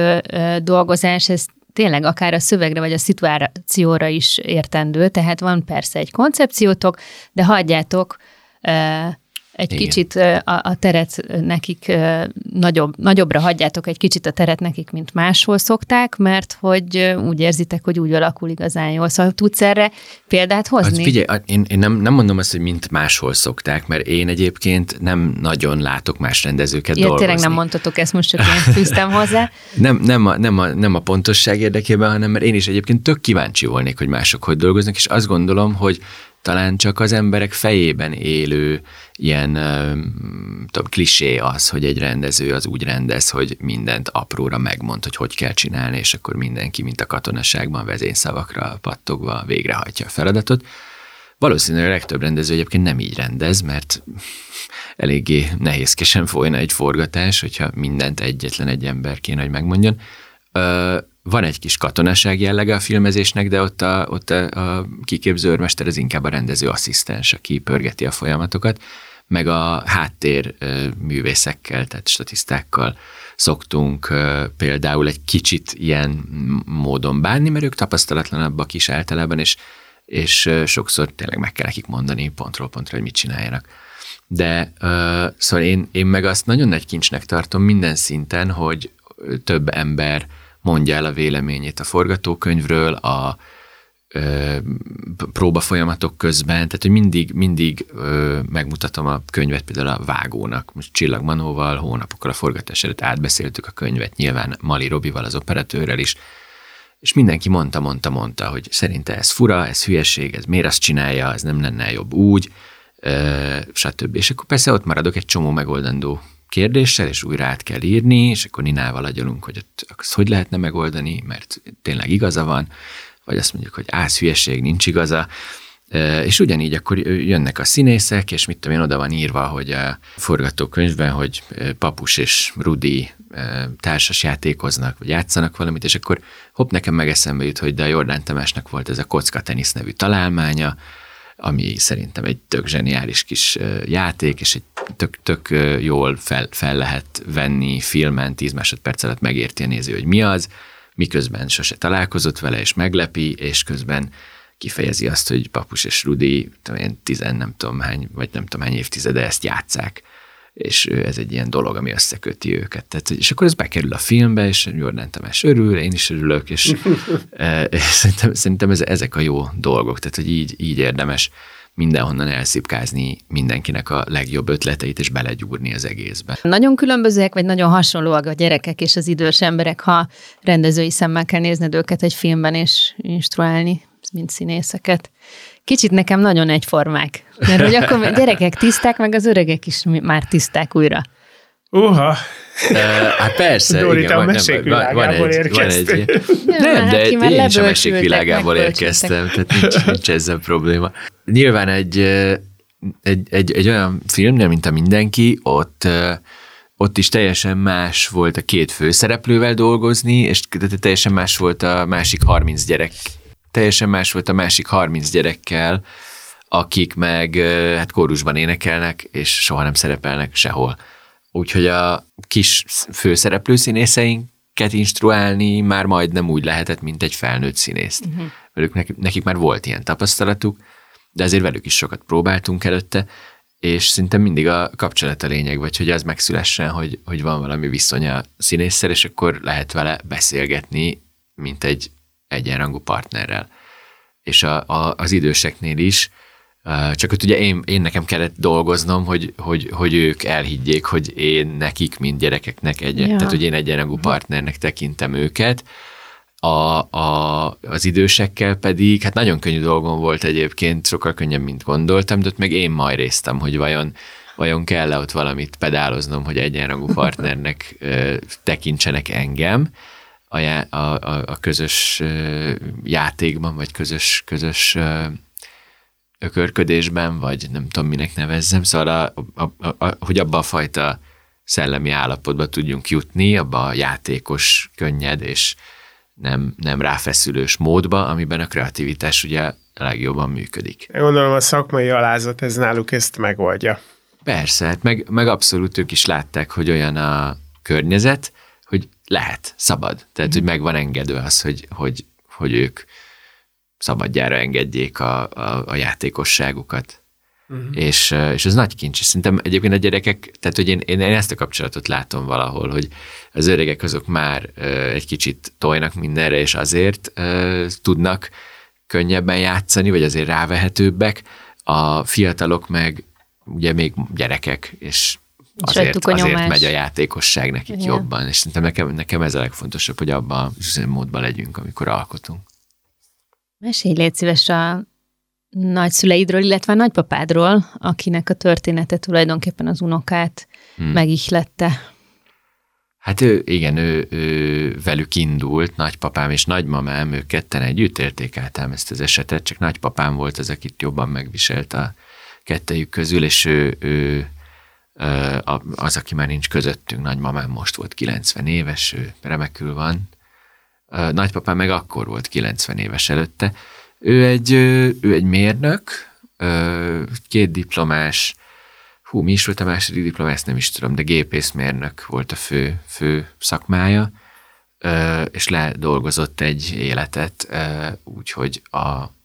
dolgozás, 0.63 1.29
ez 1.29 1.47
tényleg 1.73 2.05
akár 2.05 2.35
a 2.35 2.41
szövegre 2.41 2.81
vagy 2.81 2.93
a 2.93 2.99
szituációra 2.99 4.07
is 4.07 4.39
értendő, 4.39 5.09
tehát 5.09 5.41
van 5.41 5.65
persze 5.65 5.99
egy 5.99 6.11
koncepciótok, 6.11 6.99
de 7.33 7.45
hagyjátok 7.45 8.17
egy 9.59 9.73
Igen. 9.73 9.85
kicsit 9.85 10.15
a, 10.45 10.61
a 10.63 10.75
teret 10.79 11.23
nekik 11.41 11.93
nagyobb, 12.53 12.97
nagyobbra 12.97 13.41
hagyjátok 13.41 13.87
egy 13.87 13.97
kicsit 13.97 14.27
a 14.27 14.31
teret 14.31 14.61
nekik, 14.61 14.91
mint 14.91 15.15
máshol 15.15 15.59
szokták, 15.59 16.17
mert 16.17 16.57
hogy 16.61 17.15
úgy 17.27 17.41
érzitek, 17.41 17.85
hogy 17.85 17.99
úgy 17.99 18.13
alakul 18.13 18.49
igazán 18.49 18.91
jól. 18.91 19.09
Szóval 19.09 19.33
tudsz 19.33 19.63
erre 19.63 19.91
példát 20.29 20.69
hozni? 20.69 20.97
Hát 20.97 21.03
figyelj, 21.03 21.41
én, 21.47 21.65
én 21.69 21.79
nem, 21.79 21.93
nem 21.93 22.15
mondom 22.15 22.39
azt, 22.39 22.51
hogy 22.51 22.61
mint 22.61 22.91
máshol 22.91 23.35
szokták, 23.35 23.87
mert 23.87 24.07
én 24.07 24.29
egyébként 24.29 25.01
nem 25.01 25.37
nagyon 25.41 25.81
látok 25.81 26.19
más 26.19 26.45
rendezőket 26.45 26.97
Ilyet 26.97 27.09
dolgozni. 27.09 27.27
tényleg 27.27 27.49
nem 27.49 27.57
mondhatok 27.57 27.99
ezt, 27.99 28.13
most 28.13 28.29
csak 28.29 28.41
én 28.41 28.73
fűztem 28.73 29.13
hozzá. 29.13 29.51
nem, 29.75 30.01
nem, 30.05 30.27
a, 30.27 30.37
nem, 30.37 30.59
a, 30.59 30.67
nem 30.67 30.95
a 30.95 31.01
pontosság 31.01 31.61
érdekében, 31.61 32.11
hanem 32.11 32.31
mert 32.31 32.45
én 32.45 32.55
is 32.55 32.69
egyébként 32.69 33.03
tök 33.03 33.21
kíváncsi 33.21 33.67
volnék, 33.67 33.99
hogy 33.99 34.09
mások 34.09 34.45
hogy 34.45 34.57
dolgoznak, 34.57 34.95
és 34.95 35.07
azt 35.07 35.27
gondolom, 35.27 35.75
hogy 35.75 36.01
talán 36.49 36.77
csak 36.77 37.01
az 37.01 37.13
emberek 37.13 37.53
fejében 37.53 38.13
élő 38.13 38.81
ilyen 39.13 39.53
tudom, 40.71 40.89
klisé 40.89 41.39
az, 41.39 41.69
hogy 41.69 41.85
egy 41.85 41.99
rendező 41.99 42.53
az 42.55 42.67
úgy 42.67 42.83
rendez, 42.83 43.31
hogy 43.31 43.57
mindent 43.61 44.09
apróra 44.09 44.59
megmond, 44.59 45.05
hogy 45.05 45.17
hogy 45.17 45.37
kell 45.37 45.53
csinálni, 45.53 45.99
és 45.99 46.15
akkor 46.15 46.35
mindenki, 46.35 46.83
mint 46.83 47.01
a 47.01 47.07
katonaságban 47.07 47.85
vezényszavakra 47.85 48.79
pattogva 48.81 49.43
végrehajtja 49.47 50.07
a 50.07 50.09
feladatot. 50.09 50.67
Valószínűleg 51.39 51.87
a 51.87 51.91
legtöbb 51.91 52.21
rendező 52.21 52.53
egyébként 52.53 52.83
nem 52.83 53.01
így 53.01 53.15
rendez, 53.15 53.61
mert 53.61 54.03
eléggé 54.97 55.47
nehézkesen 55.59 56.27
folyna 56.27 56.57
egy 56.57 56.73
forgatás, 56.73 57.41
hogyha 57.41 57.71
mindent 57.75 58.21
egyetlen 58.21 58.69
egy 58.69 58.85
ember 58.85 59.21
kéne, 59.21 59.41
hogy 59.41 59.51
megmondjon 59.51 60.01
van 61.31 61.45
egy 61.45 61.59
kis 61.59 61.77
katonaság 61.77 62.41
jellege 62.41 62.75
a 62.75 62.81
filmezésnek, 62.81 63.49
de 63.49 63.63
ott 63.63 63.83
a, 63.83 64.07
ott 64.11 64.31
a, 64.31 64.77
a 64.79 64.87
kiképző 65.05 65.51
őrmester 65.51 65.87
az 65.87 65.97
inkább 65.97 66.25
a 66.25 66.29
rendező 66.29 66.69
asszisztens, 66.69 67.33
aki 67.33 67.59
pörgeti 67.59 68.07
a 68.07 68.11
folyamatokat, 68.11 68.83
meg 69.27 69.47
a 69.47 69.83
háttér 69.87 70.55
művészekkel, 70.99 71.87
tehát 71.87 72.09
statisztákkal 72.09 72.99
szoktunk 73.37 74.15
például 74.57 75.07
egy 75.07 75.21
kicsit 75.25 75.73
ilyen 75.73 76.11
módon 76.65 77.21
bánni, 77.21 77.49
mert 77.49 77.65
ők 77.65 77.75
tapasztalatlanabbak 77.75 78.75
is 78.75 78.89
általában, 78.89 79.39
és, 79.39 79.57
és 80.05 80.51
sokszor 80.67 81.13
tényleg 81.13 81.39
meg 81.39 81.53
kell 81.53 81.67
nekik 81.67 81.87
mondani 81.87 82.29
pontról 82.29 82.69
pontra, 82.69 82.95
hogy 82.95 83.05
mit 83.05 83.15
csináljanak. 83.15 83.69
De 84.27 84.73
szóval 85.37 85.67
én, 85.67 85.89
én 85.93 86.07
meg 86.07 86.25
azt 86.25 86.47
nagyon 86.47 86.69
nagy 86.69 86.87
kincsnek 86.87 87.25
tartom 87.25 87.63
minden 87.63 87.95
szinten, 87.95 88.51
hogy 88.51 88.91
több 89.45 89.69
ember 89.69 90.27
mondja 90.61 90.95
el 90.95 91.05
a 91.05 91.13
véleményét 91.13 91.81
a 91.81 91.85
forgatókönyvről, 91.85 92.93
a 92.93 93.37
ö, 94.09 94.57
próba 95.33 95.61
folyamatok 95.61 96.19
közben, 96.19 96.55
tehát 96.55 96.83
hogy 96.83 96.91
mindig, 96.91 97.33
mindig 97.33 97.87
ö, 97.95 98.39
megmutatom 98.49 99.07
a 99.07 99.23
könyvet 99.33 99.63
például 99.63 99.89
a 99.89 100.05
vágónak. 100.05 100.75
Most 100.75 100.93
Csillag 100.93 101.23
Manóval 101.23 101.77
hónapokkal 101.77 102.31
a 102.31 102.35
forgatás 102.35 102.85
előtt 102.85 103.03
átbeszéltük 103.03 103.67
a 103.67 103.71
könyvet, 103.71 104.17
nyilván 104.17 104.57
Mali 104.61 104.89
Robival, 104.89 105.25
az 105.25 105.35
operatőrrel 105.35 105.99
is, 105.99 106.17
és 106.99 107.13
mindenki 107.13 107.49
mondta, 107.49 107.81
mondta, 107.81 108.11
mondta, 108.11 108.49
hogy 108.49 108.69
szerinte 108.71 109.17
ez 109.17 109.31
fura, 109.31 109.67
ez 109.67 109.85
hülyeség, 109.85 110.35
ez 110.35 110.45
miért 110.45 110.67
azt 110.67 110.81
csinálja, 110.81 111.33
ez 111.33 111.43
nem 111.43 111.61
lenne 111.61 111.93
jobb 111.93 112.13
úgy, 112.13 112.53
ö, 112.97 113.57
stb. 113.73 114.17
És 114.17 114.31
akkor 114.31 114.45
persze 114.45 114.73
ott 114.73 114.85
maradok 114.85 115.17
egy 115.17 115.25
csomó 115.25 115.51
megoldandó 115.51 116.21
kérdéssel, 116.49 117.09
és 117.09 117.23
újra 117.23 117.45
át 117.45 117.63
kell 117.63 117.83
írni, 117.83 118.29
és 118.29 118.45
akkor 118.45 118.63
Ninával 118.63 119.05
agyalunk, 119.05 119.45
hogy 119.45 119.65
azt 119.97 120.15
hogy 120.15 120.29
lehetne 120.29 120.57
megoldani, 120.57 121.23
mert 121.27 121.63
tényleg 121.83 122.11
igaza 122.11 122.45
van, 122.45 122.69
vagy 123.25 123.37
azt 123.37 123.53
mondjuk, 123.53 123.75
hogy 123.75 123.85
ász 123.89 124.19
hülyeség, 124.19 124.63
nincs 124.63 124.87
igaza, 124.87 125.29
és 126.25 126.41
ugyanígy 126.41 126.75
akkor 126.75 126.99
jönnek 126.99 127.59
a 127.59 127.65
színészek, 127.65 128.33
és 128.33 128.45
mit 128.45 128.59
tudom 128.59 128.79
én, 128.79 128.83
oda 128.83 128.97
van 128.97 129.11
írva, 129.11 129.47
hogy 129.47 129.71
a 129.71 129.99
forgatókönyvben, 130.17 131.11
hogy 131.11 131.43
Papus 131.79 132.17
és 132.17 132.53
Rudi 132.57 133.11
társas 133.81 134.23
játékoznak, 134.23 134.99
vagy 134.99 135.09
játszanak 135.09 135.57
valamit, 135.57 135.85
és 135.85 135.95
akkor 135.95 136.21
hopp, 136.53 136.71
nekem 136.71 136.95
meg 136.95 137.09
eszembe 137.09 137.45
jut, 137.45 137.59
hogy 137.59 137.75
de 137.75 137.83
a 137.83 137.87
Jordán 137.87 138.25
Tamásnak 138.25 138.71
volt 138.71 138.89
ez 138.89 138.99
a 138.99 139.05
kocka 139.05 139.41
tenisz 139.41 139.73
nevű 139.73 139.91
találmánya, 139.91 140.77
ami 141.41 141.77
szerintem 141.77 142.25
egy 142.25 142.37
tök 142.37 142.67
zseniális 142.67 143.23
kis 143.23 143.59
játék, 143.85 144.41
és 144.41 144.55
egy 144.55 144.63
tök, 144.97 145.19
tök 145.23 145.49
jól 145.81 146.17
fel, 146.17 146.49
fel 146.51 146.77
lehet 146.77 147.23
venni 147.27 147.81
filmen, 147.81 148.35
10 148.35 148.53
másodperc 148.53 149.03
alatt 149.03 149.21
megérti 149.21 149.63
a 149.63 149.67
néző, 149.67 149.93
hogy 149.93 150.05
mi 150.05 150.23
az, 150.23 150.49
miközben 150.95 151.49
sose 151.49 151.77
találkozott 151.77 152.39
vele, 152.39 152.61
és 152.61 152.75
meglepi, 152.75 153.35
és 153.35 153.63
közben 153.63 154.11
kifejezi 154.59 155.09
azt, 155.09 155.29
hogy 155.29 155.49
Papus 155.49 155.85
és 155.85 156.05
Rudi, 156.05 156.51
tudom 156.63 156.81
én, 156.81 156.99
tizen 157.03 157.37
nem 157.37 157.55
tudom 157.57 157.81
hány, 157.81 158.09
vagy 158.13 158.29
nem 158.33 158.47
tudom 158.47 158.67
hány 158.67 158.77
évtizede 158.77 159.25
ezt 159.25 159.45
játszák 159.45 160.03
és 160.59 160.87
ez 160.87 161.19
egy 161.19 161.33
ilyen 161.33 161.51
dolog, 161.51 161.77
ami 161.77 161.91
összeköti 161.91 162.57
őket. 162.57 162.85
Tehát, 162.85 163.11
és 163.11 163.31
akkor 163.31 163.47
ez 163.47 163.55
bekerül 163.55 163.93
a 163.93 163.99
filmbe, 163.99 164.47
és 164.47 164.69
Jordán 164.77 165.11
Tamás 165.11 165.45
örül, 165.45 165.79
én 165.79 165.93
is 165.93 166.11
örülök, 166.11 166.51
és, 166.51 166.75
és 167.71 167.81
szerintem, 167.81 168.35
szerintem 168.35 168.71
ez, 168.71 168.81
ezek 168.81 169.17
a 169.17 169.21
jó 169.21 169.45
dolgok, 169.57 169.99
tehát 169.99 170.17
hogy 170.17 170.31
így, 170.31 170.55
így 170.57 170.79
érdemes 170.79 171.31
mindenhonnan 171.75 172.29
elszipkázni 172.29 173.19
mindenkinek 173.29 173.91
a 173.91 174.05
legjobb 174.09 174.49
ötleteit, 174.49 174.99
és 174.99 175.09
belegyúrni 175.09 175.75
az 175.75 175.85
egészbe. 175.85 176.39
Nagyon 176.43 176.77
különbözőek, 176.77 177.35
vagy 177.35 177.45
nagyon 177.45 177.71
hasonlóak 177.71 178.27
a 178.27 178.33
gyerekek 178.33 178.81
és 178.81 178.97
az 178.97 179.07
idős 179.07 179.43
emberek, 179.43 179.81
ha 179.81 180.09
rendezői 180.41 180.91
szemmel 180.91 181.25
kell 181.25 181.41
nézned 181.41 181.75
őket 181.75 182.03
egy 182.03 182.15
filmben, 182.15 182.55
és 182.55 182.95
instruálni, 182.97 183.83
mint 184.13 184.31
színészeket. 184.31 185.11
Kicsit 185.69 185.91
nekem 185.91 186.21
nagyon 186.21 186.49
egyformák. 186.49 187.23
Mert 187.39 187.63
hogy 187.63 187.75
akkor 187.75 188.03
a 188.03 188.11
gyerekek 188.19 188.55
tiszták, 188.55 188.97
meg 188.97 189.15
az 189.15 189.27
öregek 189.27 189.67
is 189.67 189.83
már 190.03 190.25
tiszták 190.25 190.77
újra. 190.77 191.01
Uha! 191.71 192.17
Uh, 192.71 192.79
hát 193.19 193.37
persze. 193.37 193.81
Dori, 193.81 194.03
igen, 194.03 194.17
van, 194.17 194.27
nem, 194.27 194.63
van, 194.65 194.95
van, 194.95 195.09
egy, 195.09 195.51
van 195.51 195.69
egy, 195.71 195.87
nem, 196.47 196.73
nem 196.73 196.89
de 196.89 196.97
hát 196.97 197.07
én 197.31 197.63
a 197.63 197.67
mesék 197.67 197.99
világából 197.99 198.57
érkeztem, 198.57 199.29
tehát 199.29 199.61
nincs, 199.61 199.87
nincs 199.87 200.11
ezzel 200.11 200.39
probléma. 200.39 200.93
Nyilván 201.25 201.69
egy, 201.69 201.99
egy, 203.03 203.27
egy, 203.31 203.53
egy 203.53 203.69
olyan 203.69 204.03
filmnél, 204.07 204.49
mint 204.49 204.67
a 204.67 204.71
mindenki, 204.71 205.39
ott 205.43 205.89
ott 206.81 206.99
is 206.99 207.09
teljesen 207.09 207.59
más 207.59 208.09
volt 208.09 208.37
a 208.37 208.43
két 208.43 208.73
főszereplővel 208.73 209.55
dolgozni, 209.55 210.21
és 210.21 210.41
teljesen 210.81 211.13
más 211.13 211.37
volt 211.37 211.63
a 211.63 211.87
másik 211.87 212.23
30 212.23 212.65
gyerek, 212.65 212.93
teljesen 213.59 213.89
más 213.89 214.13
volt 214.13 214.29
a 214.29 214.33
másik 214.33 214.67
30 214.67 215.11
gyerekkel, 215.11 215.85
akik 216.49 216.95
meg 216.95 217.35
hát 217.77 217.93
kórusban 217.93 218.37
énekelnek, 218.37 219.03
és 219.03 219.45
soha 219.45 219.63
nem 219.63 219.75
szerepelnek 219.75 220.35
sehol. 220.35 220.79
Úgyhogy 221.31 221.67
a 221.67 222.05
kis 222.29 222.65
főszereplő 222.93 223.57
színészeinket 223.57 224.73
instruálni 224.73 225.61
már 225.61 225.85
majdnem 225.85 226.31
úgy 226.31 226.45
lehetett, 226.45 226.81
mint 226.81 227.03
egy 227.03 227.15
felnőtt 227.15 227.57
színészt. 227.57 228.05
Uh-huh. 228.05 228.27
Velük, 228.53 228.75
nekik, 228.75 228.97
nekik 228.97 229.25
már 229.25 229.37
volt 229.37 229.67
ilyen 229.67 229.85
tapasztalatuk, 229.85 230.59
de 231.11 231.25
azért 231.25 231.43
velük 231.43 231.67
is 231.67 231.77
sokat 231.77 232.03
próbáltunk 232.07 232.65
előtte, 232.65 233.07
és 233.59 233.87
szinte 233.87 234.19
mindig 234.19 234.47
a 234.47 234.71
kapcsolat 234.77 235.23
a 235.23 235.27
lényeg, 235.27 235.59
vagy 235.59 235.77
hogy 235.77 235.91
az 235.91 236.03
megszülessen, 236.03 236.71
hogy, 236.71 236.99
hogy 237.05 237.23
van 237.23 237.41
valami 237.41 237.69
viszony 237.69 238.09
a 238.09 238.23
színésszel, 238.37 238.91
és 238.91 239.05
akkor 239.05 239.39
lehet 239.43 239.73
vele 239.73 240.01
beszélgetni, 240.05 241.03
mint 241.35 241.65
egy 241.65 241.91
egyenrangú 242.29 242.79
partnerrel. 242.79 243.49
És 244.23 244.43
a, 244.43 244.65
a, 244.67 244.95
az 244.97 245.13
időseknél 245.13 245.79
is, 245.79 246.11
csak 246.93 247.11
hogy 247.11 247.25
ugye 247.25 247.39
én, 247.39 247.63
én 247.65 247.81
nekem 247.81 248.05
kellett 248.05 248.35
dolgoznom, 248.37 249.05
hogy, 249.05 249.33
hogy, 249.37 249.69
hogy 249.73 249.95
ők 249.95 250.25
elhiggyék, 250.25 250.85
hogy 250.85 251.19
én 251.19 251.47
nekik, 251.47 251.99
mint 251.99 252.19
gyerekeknek, 252.19 252.81
egy, 252.81 252.99
ja. 252.99 253.07
tehát 253.07 253.31
hogy 253.31 253.43
én 253.43 253.55
egyenrangú 253.55 253.97
partnernek 253.97 254.57
tekintem 254.57 255.15
őket, 255.15 255.65
a, 256.41 256.81
a, 256.99 257.59
az 257.63 257.85
idősekkel 257.85 258.55
pedig, 258.55 259.03
hát 259.03 259.15
nagyon 259.15 259.39
könnyű 259.39 259.61
dolgom 259.61 259.99
volt 259.99 260.25
egyébként, 260.25 260.87
sokkal 260.87 261.15
könnyebb, 261.15 261.43
mint 261.43 261.63
gondoltam, 261.63 262.21
de 262.21 262.29
ott 262.29 262.39
meg 262.39 262.53
én 262.53 262.71
majd 262.71 262.99
résztem, 262.99 263.39
hogy 263.39 263.57
vajon, 263.57 263.95
vajon 264.37 264.65
kell-e 264.65 264.99
ott 264.99 265.11
valamit 265.11 265.57
pedáloznom, 265.57 266.25
hogy 266.25 266.39
egyenrangú 266.39 266.87
partnernek 266.87 267.77
ö, 267.79 268.17
tekintsenek 268.43 269.09
engem 269.09 269.69
a, 270.29 270.39
a, 270.77 271.23
a, 271.27 271.37
közös 271.41 272.03
játékban, 272.83 273.57
vagy 273.57 273.73
közös, 273.73 274.23
közös 274.27 274.77
ökörködésben, 276.19 277.19
vagy 277.19 277.47
nem 277.53 277.69
tudom, 277.69 277.89
minek 277.89 278.15
nevezzem, 278.15 278.63
szóval 278.63 278.89
a, 278.89 279.13
a, 279.35 279.67
a, 279.69 279.87
a, 279.87 279.97
hogy 280.01 280.19
abba 280.19 280.39
a 280.39 280.43
fajta 280.43 280.99
szellemi 281.45 281.91
állapotba 281.91 282.47
tudjunk 282.47 282.89
jutni, 282.89 283.37
abba 283.37 283.65
a 283.65 283.73
játékos, 283.73 284.71
könnyed 284.77 285.23
és 285.23 285.55
nem, 286.15 286.55
nem 286.57 286.81
ráfeszülős 286.81 287.57
módba, 287.57 288.07
amiben 288.07 288.41
a 288.41 288.47
kreativitás 288.47 289.25
ugye 289.25 289.53
legjobban 289.75 290.31
működik. 290.31 290.89
Én 290.95 291.01
gondolom 291.01 291.33
a 291.33 291.41
szakmai 291.41 291.89
alázat 291.89 292.43
ez 292.43 292.57
náluk 292.57 292.93
ezt 292.93 293.19
megoldja. 293.19 293.81
Persze, 294.25 294.67
hát 294.67 294.83
meg, 294.83 295.07
meg 295.11 295.29
abszolút 295.29 295.79
ők 295.79 295.93
is 295.93 296.07
látták, 296.07 296.51
hogy 296.51 296.71
olyan 296.71 296.97
a 296.97 297.37
környezet, 297.63 298.33
lehet, 299.09 299.55
szabad. 299.57 300.07
Tehát, 300.13 300.33
hogy 300.33 300.43
meg 300.43 300.61
van 300.61 300.75
engedve 300.75 301.23
az, 301.23 301.41
hogy, 301.41 301.67
hogy, 301.71 302.05
hogy 302.29 302.53
ők 302.53 302.81
szabadjára 303.79 304.37
engedjék 304.37 305.01
a, 305.01 305.31
a, 305.31 305.65
a 305.67 305.75
játékosságukat. 305.75 307.03
Uh-huh. 307.49 307.69
És, 307.73 308.11
és 308.33 308.45
ez 308.45 308.55
nagy 308.55 308.75
kincs. 308.75 309.03
Szerintem 309.03 309.39
egyébként 309.43 309.73
a 309.73 309.77
gyerekek, 309.77 310.31
tehát 310.41 310.57
hogy 310.57 310.69
én, 310.69 310.79
én 310.79 311.01
ezt 311.01 311.31
a 311.31 311.35
kapcsolatot 311.35 311.89
látom 311.89 312.27
valahol, 312.27 312.69
hogy 312.69 312.89
az 313.33 313.47
öregek 313.47 313.83
azok 313.83 314.07
már 314.07 314.51
uh, 314.57 314.65
egy 314.93 315.07
kicsit 315.07 315.53
tojnak 315.59 315.95
mindenre, 315.95 316.39
és 316.39 316.55
azért 316.55 317.13
uh, 317.17 317.67
tudnak 317.83 318.31
könnyebben 318.87 319.39
játszani, 319.39 319.91
vagy 319.91 320.03
azért 320.03 320.27
rávehetőbbek. 320.27 321.23
A 321.65 322.05
fiatalok 322.05 322.69
meg 322.69 323.05
ugye 323.45 323.73
még 323.73 323.95
gyerekek, 324.15 324.75
és 324.79 325.19
azért, 325.63 326.05
azért 326.07 326.49
megy 326.49 326.65
a 326.65 326.69
játékosság 326.69 327.51
nekik 327.51 327.75
Igen. 327.75 327.87
jobban, 327.87 328.29
és 328.29 328.37
szerintem 328.37 328.63
nekem, 328.63 328.89
nekem 328.89 329.23
ez 329.23 329.35
a 329.35 329.39
legfontosabb, 329.39 329.99
hogy 329.99 330.11
abban 330.11 330.53
a 330.75 330.87
módban 330.87 331.21
legyünk, 331.21 331.57
amikor 331.57 331.89
alkotunk. 331.89 332.41
Mesélj 333.59 333.95
légy 333.95 334.15
szíves 334.15 334.49
a 334.49 334.85
nagyszüleidről, 335.49 336.43
illetve 336.43 336.73
a 336.73 336.77
nagypapádról, 336.77 337.65
akinek 337.79 338.31
a 338.31 338.35
története 338.35 338.97
tulajdonképpen 338.97 339.67
az 339.67 339.81
unokát 339.81 340.49
hmm. 340.77 340.87
megihlette. 340.87 341.97
Hát 342.99 343.21
ő, 343.21 343.43
igen, 343.45 343.77
ő, 343.77 344.07
ő 344.11 344.77
velük 344.85 345.15
indult, 345.15 345.77
nagypapám 345.77 346.31
és 346.31 346.45
nagymamám, 346.45 347.13
ők 347.13 347.27
ketten 347.27 347.63
együtt 347.63 347.99
érték 347.99 348.37
át 348.37 348.59
ezt 348.73 348.91
az 348.91 349.01
esetet, 349.01 349.45
csak 349.45 349.59
nagypapám 349.59 350.15
volt 350.15 350.39
az, 350.39 350.51
akit 350.51 350.83
jobban 350.83 351.09
megviselt 351.09 351.73
a 351.73 351.95
kettejük 352.45 352.89
közül, 352.89 353.25
és 353.25 353.45
ő, 353.45 353.77
ő 353.81 354.29
az, 355.75 355.97
aki 355.97 356.15
már 356.15 356.27
nincs 356.27 356.49
közöttünk, 356.49 357.03
nagymamám 357.03 357.51
most 357.51 357.77
volt 357.77 357.95
90 357.95 358.47
éves, 358.47 358.93
ő 358.93 359.15
remekül 359.21 359.75
van, 359.75 360.09
nagypapám 361.13 361.57
meg 361.57 361.71
akkor 361.71 362.07
volt 362.07 362.29
90 362.29 362.79
éves 362.79 363.09
előtte. 363.09 363.53
Ő 363.99 364.27
egy, 364.27 364.53
ő 365.01 365.13
egy 365.13 365.25
mérnök, 365.25 365.91
két 367.29 367.51
diplomás, 367.51 368.35
hú, 369.03 369.21
mi 369.21 369.33
is 369.33 369.47
volt 369.47 369.61
a 369.61 369.65
második 369.65 370.03
diploma, 370.03 370.31
ezt 370.31 370.47
nem 370.47 370.57
is 370.57 370.71
tudom, 370.71 370.95
de 370.95 371.03
gépészmérnök 371.03 372.07
volt 372.07 372.33
a 372.33 372.37
fő, 372.37 372.81
fő 372.87 373.29
szakmája, 373.39 374.11
és 375.31 375.49
ledolgozott 375.49 376.41
egy 376.41 376.75
életet, 376.75 377.57
úgyhogy 378.05 378.63
a, 378.71 379.17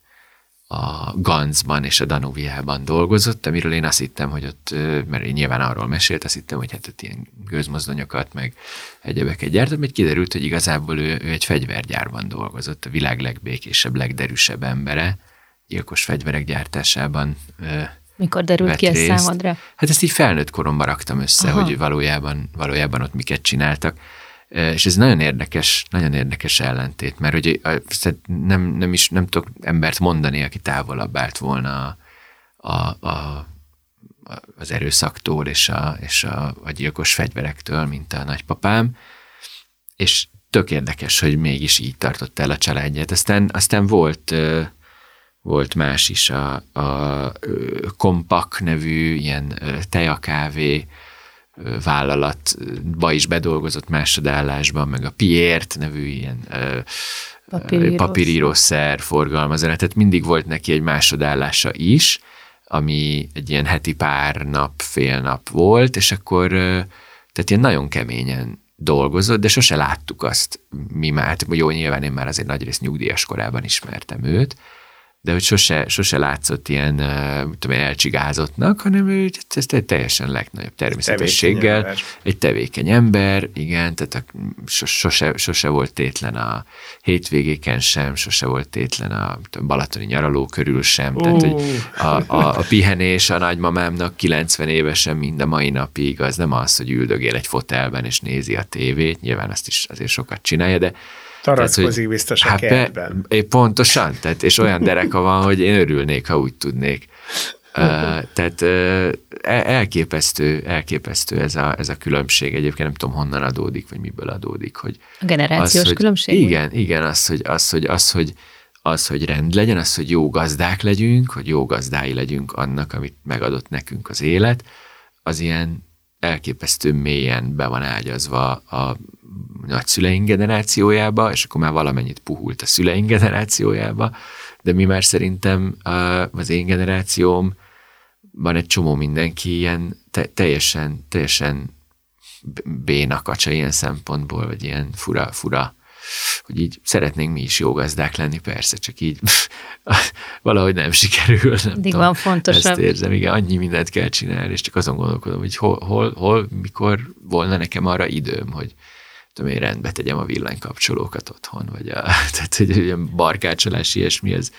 a 0.68 1.14
Ganzban 1.16 1.84
és 1.84 2.00
a 2.00 2.06
Danuviában 2.06 2.86
dolgozott, 2.86 3.46
amiről 3.46 3.74
én 3.74 3.86
azt 3.86 4.00
hittem, 4.00 4.30
hogy 4.30 4.46
ott, 4.46 4.76
mert 5.08 5.24
én 5.24 5.34
nyilván 5.34 5.62
arról 5.62 5.88
mesélt, 5.88 6.24
azt 6.24 6.34
hittem, 6.34 6.58
hogy 6.58 6.72
hát 6.72 6.88
ott 6.88 7.02
ilyen 7.02 7.28
gőzmozdonyokat, 7.46 8.34
meg 8.34 8.54
egyebeket 9.02 9.50
gyártott, 9.50 9.80
mert 9.80 9.92
kiderült, 9.92 10.32
hogy 10.32 10.44
igazából 10.44 11.00
ő, 11.00 11.20
ő 11.24 11.32
egy 11.32 11.46
fegyvergyárban 11.46 12.28
dolgozott, 12.28 12.86
a 12.86 12.90
világ 12.90 13.20
legbékésebb, 13.20 13.96
legderűsebb 13.96 14.64
embere, 14.64 15.18
gyilkos 15.68 16.04
fegyverek 16.04 16.46
gyártásában 16.46 17.38
Mikor 18.16 18.44
derült 18.44 18.76
ki 18.76 18.86
ez 18.86 18.98
számodra? 18.98 19.58
Hát 19.76 19.90
ezt 19.90 20.02
így 20.02 20.12
felnőtt 20.12 20.50
koromban 20.50 20.86
raktam 20.86 21.20
össze, 21.20 21.50
Aha. 21.50 21.64
hogy 21.64 21.78
valójában, 21.78 22.50
valójában 22.58 23.02
ott 23.02 23.14
miket 23.14 23.42
csináltak. 23.42 23.98
És 24.54 24.86
ez 24.86 24.96
nagyon 24.96 25.20
érdekes, 25.20 25.86
nagyon 25.90 26.14
érdekes 26.14 26.60
ellentét, 26.60 27.20
mert 27.20 27.34
hogy 27.34 27.62
nem, 28.28 28.62
nem 28.62 28.94
is 28.94 29.10
nem 29.10 29.28
tudok 29.28 29.50
embert 29.62 30.00
mondani, 30.00 30.44
aki 30.44 30.60
távolabb 30.60 31.18
állt 31.18 31.38
volna 31.38 31.98
a, 32.58 33.08
a, 33.08 33.48
az 34.58 34.72
erőszaktól 34.72 35.48
és, 35.48 35.70
a, 35.70 35.98
és 36.00 36.24
a, 36.24 36.56
a 36.64 36.72
gyilkos 36.72 37.14
fegyverektől, 37.14 37.86
mint 37.86 38.14
a 38.14 38.24
nagypapám, 38.24 38.96
és 39.96 40.28
tök 40.50 40.72
érdekes, 40.72 41.20
hogy 41.20 41.38
mégis 41.38 41.80
így 41.80 41.98
tartott 41.98 42.40
el 42.40 42.52
a 42.52 42.58
családját. 42.58 43.12
Aztán, 43.12 43.50
aztán 43.54 43.88
volt, 43.88 44.36
volt 45.42 45.76
más 45.76 46.10
is, 46.10 46.30
a, 46.30 46.64
a 46.74 47.32
Kompak 47.98 48.60
nevű 48.60 49.14
ilyen 49.14 49.60
tejakávé 49.90 50.88
vállalatba 51.84 53.12
is 53.12 53.26
bedolgozott 53.26 53.90
másodállásban, 53.90 54.88
meg 54.88 55.06
a 55.06 55.12
Piért 55.12 55.76
nevű 55.80 56.06
ilyen 56.06 56.48
papírírószer 57.96 59.00
forgalmazóra, 59.00 59.76
tehát 59.76 59.96
mindig 59.96 60.26
volt 60.26 60.46
neki 60.46 60.72
egy 60.72 60.82
másodállása 60.82 61.70
is, 61.74 62.20
ami 62.66 63.30
egy 63.34 63.50
ilyen 63.50 63.66
heti 63.66 63.94
pár 63.94 64.36
nap, 64.36 64.82
fél 64.82 65.22
nap 65.22 65.50
volt, 65.50 65.96
és 65.96 66.12
akkor 66.12 66.50
tehát 67.32 67.50
ilyen 67.50 67.62
nagyon 67.62 67.88
keményen 67.88 68.62
dolgozott, 68.76 69.40
de 69.40 69.48
sose 69.48 69.76
láttuk 69.76 70.24
azt 70.24 70.60
mi 70.94 71.10
már, 71.10 71.38
jó, 71.50 71.70
nyilván 71.70 72.04
én 72.04 72.12
már 72.12 72.28
azért 72.28 72.48
nagyrészt 72.48 72.82
nyugdíjas 72.82 73.26
korában 73.26 73.64
ismertem 73.64 74.24
őt, 74.24 74.56
de 75.26 75.32
hogy 75.32 75.42
sose, 75.42 75.86
sose 75.88 76.18
látszott 76.18 76.68
ilyen, 76.68 76.96
tudom, 77.60 77.78
elcsigázottnak, 77.78 78.82
hanem 78.82 79.08
ő 79.10 79.30
ez 79.56 79.66
teljesen 79.86 80.32
legnagyobb 80.32 80.76
természetességgel. 80.76 81.82
Tevékeny 81.82 82.04
egy 82.24 82.38
tevékeny 82.38 82.90
ember, 82.90 83.50
igen, 83.54 83.96
tehát 83.96 84.16
a, 84.16 84.24
sose, 84.66 85.34
sose 85.38 85.68
volt 85.68 85.94
tétlen 85.94 86.36
a 86.36 86.66
hétvégéken 87.02 87.80
sem, 87.80 88.16
sose 88.16 88.46
volt 88.46 88.70
tétlen 88.70 89.12
a 89.12 89.40
balatoni 89.66 90.06
nyaraló 90.06 90.46
körül 90.46 90.82
sem, 90.82 91.16
tehát 91.16 91.42
hogy 91.42 91.82
a, 91.98 92.34
a, 92.36 92.58
a 92.58 92.66
pihenés 92.70 93.30
a 93.30 93.38
nagymamámnak 93.38 94.16
90 94.16 94.70
évesen 94.70 95.18
mind 95.18 95.42
a 95.42 95.46
mai 95.46 95.70
napig, 95.70 96.22
az 96.22 96.38
nem 96.38 96.52
az, 96.52 96.78
hogy 96.78 96.90
üldögél 96.90 97.36
egy 97.36 97.48
fotelben 97.48 98.06
és 98.06 98.20
nézi 98.20 98.56
a 98.56 98.64
tévét, 98.64 99.22
nyilván 99.22 99.50
azt 99.50 99.68
is 99.68 99.86
azért 99.90 100.10
sokat 100.10 100.42
csinálja, 100.42 100.78
de 100.78 100.92
Tarackozik 101.44 102.08
biztos 102.08 102.44
a 102.44 102.50
hát 102.50 102.60
kertben. 102.60 103.26
Be, 103.30 103.42
pontosan, 103.44 104.18
tehát, 104.22 104.44
és 104.44 104.58
olyan 104.58 104.84
dereka 104.90 105.20
van, 105.20 105.44
hogy 105.44 105.60
én 105.60 105.80
örülnék, 105.80 106.28
ha 106.28 106.40
úgy 106.40 106.54
tudnék. 106.54 107.08
Uh, 107.76 108.24
tehát 108.34 108.62
uh, 108.62 109.12
elképesztő, 109.42 110.64
elképesztő 110.66 111.40
ez 111.40 111.56
a, 111.56 111.76
ez 111.78 111.90
a 111.90 111.96
különbség. 111.96 112.56
Egyébként 112.56 112.88
nem 112.88 112.94
tudom, 112.94 113.16
honnan 113.16 113.44
adódik, 113.44 113.90
vagy 113.90 114.00
miből 114.00 114.30
adódik. 114.30 114.76
Hogy 114.76 114.98
a 115.20 115.26
generációs 115.26 115.82
az, 115.82 115.88
hogy, 115.88 115.96
különbség? 115.96 116.42
Igen, 116.42 116.72
igen, 116.72 117.04
az, 117.04 117.28
hogy, 117.28 117.42
az, 117.44 117.70
hogy, 117.70 117.86
az, 117.86 118.12
hogy, 118.12 118.34
az, 118.82 119.08
hogy 119.08 119.26
rend 119.26 119.54
legyen, 119.54 119.78
az, 119.78 119.96
hogy 119.96 120.10
jó 120.10 120.30
gazdák 120.30 120.82
legyünk, 120.82 121.32
hogy 121.32 121.48
jó 121.48 121.66
gazdái 121.66 122.14
legyünk 122.14 122.52
annak, 122.52 122.94
amit 122.94 123.16
megadott 123.24 123.70
nekünk 123.70 124.10
az 124.10 124.22
élet, 124.22 124.64
az 125.24 125.40
ilyen 125.40 125.84
elképesztő 126.24 126.94
mélyen 126.94 127.56
be 127.56 127.68
van 127.68 127.82
ágyazva 127.82 128.52
a 128.52 128.98
nagyszüleink 129.68 130.28
generációjába, 130.28 131.32
és 131.32 131.44
akkor 131.44 131.62
már 131.62 131.72
valamennyit 131.72 132.20
puhult 132.20 132.62
a 132.62 132.66
szüleink 132.66 133.08
generációjába, 133.08 134.16
de 134.62 134.74
mi 134.74 134.86
már 134.86 135.04
szerintem 135.04 135.76
az 136.32 136.50
én 136.50 136.66
generációm 136.66 137.54
van 138.32 138.56
egy 138.56 138.66
csomó 138.66 138.96
mindenki 138.96 139.58
ilyen 139.58 139.98
te, 140.12 140.26
teljesen, 140.26 141.06
teljesen 141.10 141.70
béna 142.64 143.22
kacsa 143.22 143.52
ilyen 143.52 143.72
szempontból, 143.72 144.48
vagy 144.48 144.64
ilyen 144.64 144.90
fura, 144.94 145.32
fura, 145.32 145.76
hogy 146.42 146.60
így 146.60 146.80
szeretnénk 146.84 147.34
mi 147.34 147.42
is 147.42 147.60
jó 147.60 147.74
gazdák 147.74 148.16
lenni, 148.16 148.40
persze, 148.40 148.78
csak 148.78 149.00
így 149.00 149.20
valahogy 150.42 150.74
nem 150.74 150.92
sikerül. 150.92 151.56
Nem 151.64 151.74
Eddig 151.74 151.94
van 151.94 152.14
fontosabb. 152.14 152.72
Ezt 152.72 152.80
érzem, 152.80 153.12
igen, 153.12 153.34
annyi 153.34 153.58
mindent 153.58 153.90
kell 153.90 154.10
csinálni, 154.10 154.52
és 154.52 154.62
csak 154.62 154.76
azon 154.76 154.96
gondolkodom, 154.96 155.40
hogy 155.40 155.56
hol, 155.56 155.80
hol, 155.86 156.14
hol 156.16 156.48
mikor 156.62 157.00
volna 157.22 157.58
nekem 157.58 157.86
arra 157.86 158.08
időm, 158.08 158.52
hogy 158.52 158.74
tudom 159.34 159.52
én, 159.52 159.60
rendbe 159.60 159.92
tegyem 159.92 160.18
a 160.18 160.26
villanykapcsolókat 160.26 161.30
otthon, 161.30 161.70
vagy 161.72 161.90
a, 161.90 162.02
tehát 162.34 162.56
hogy 162.58 162.78
ilyen 162.78 163.16
barkácsolás, 163.16 163.96
ilyesmi, 163.96 164.34
ez 164.34 164.52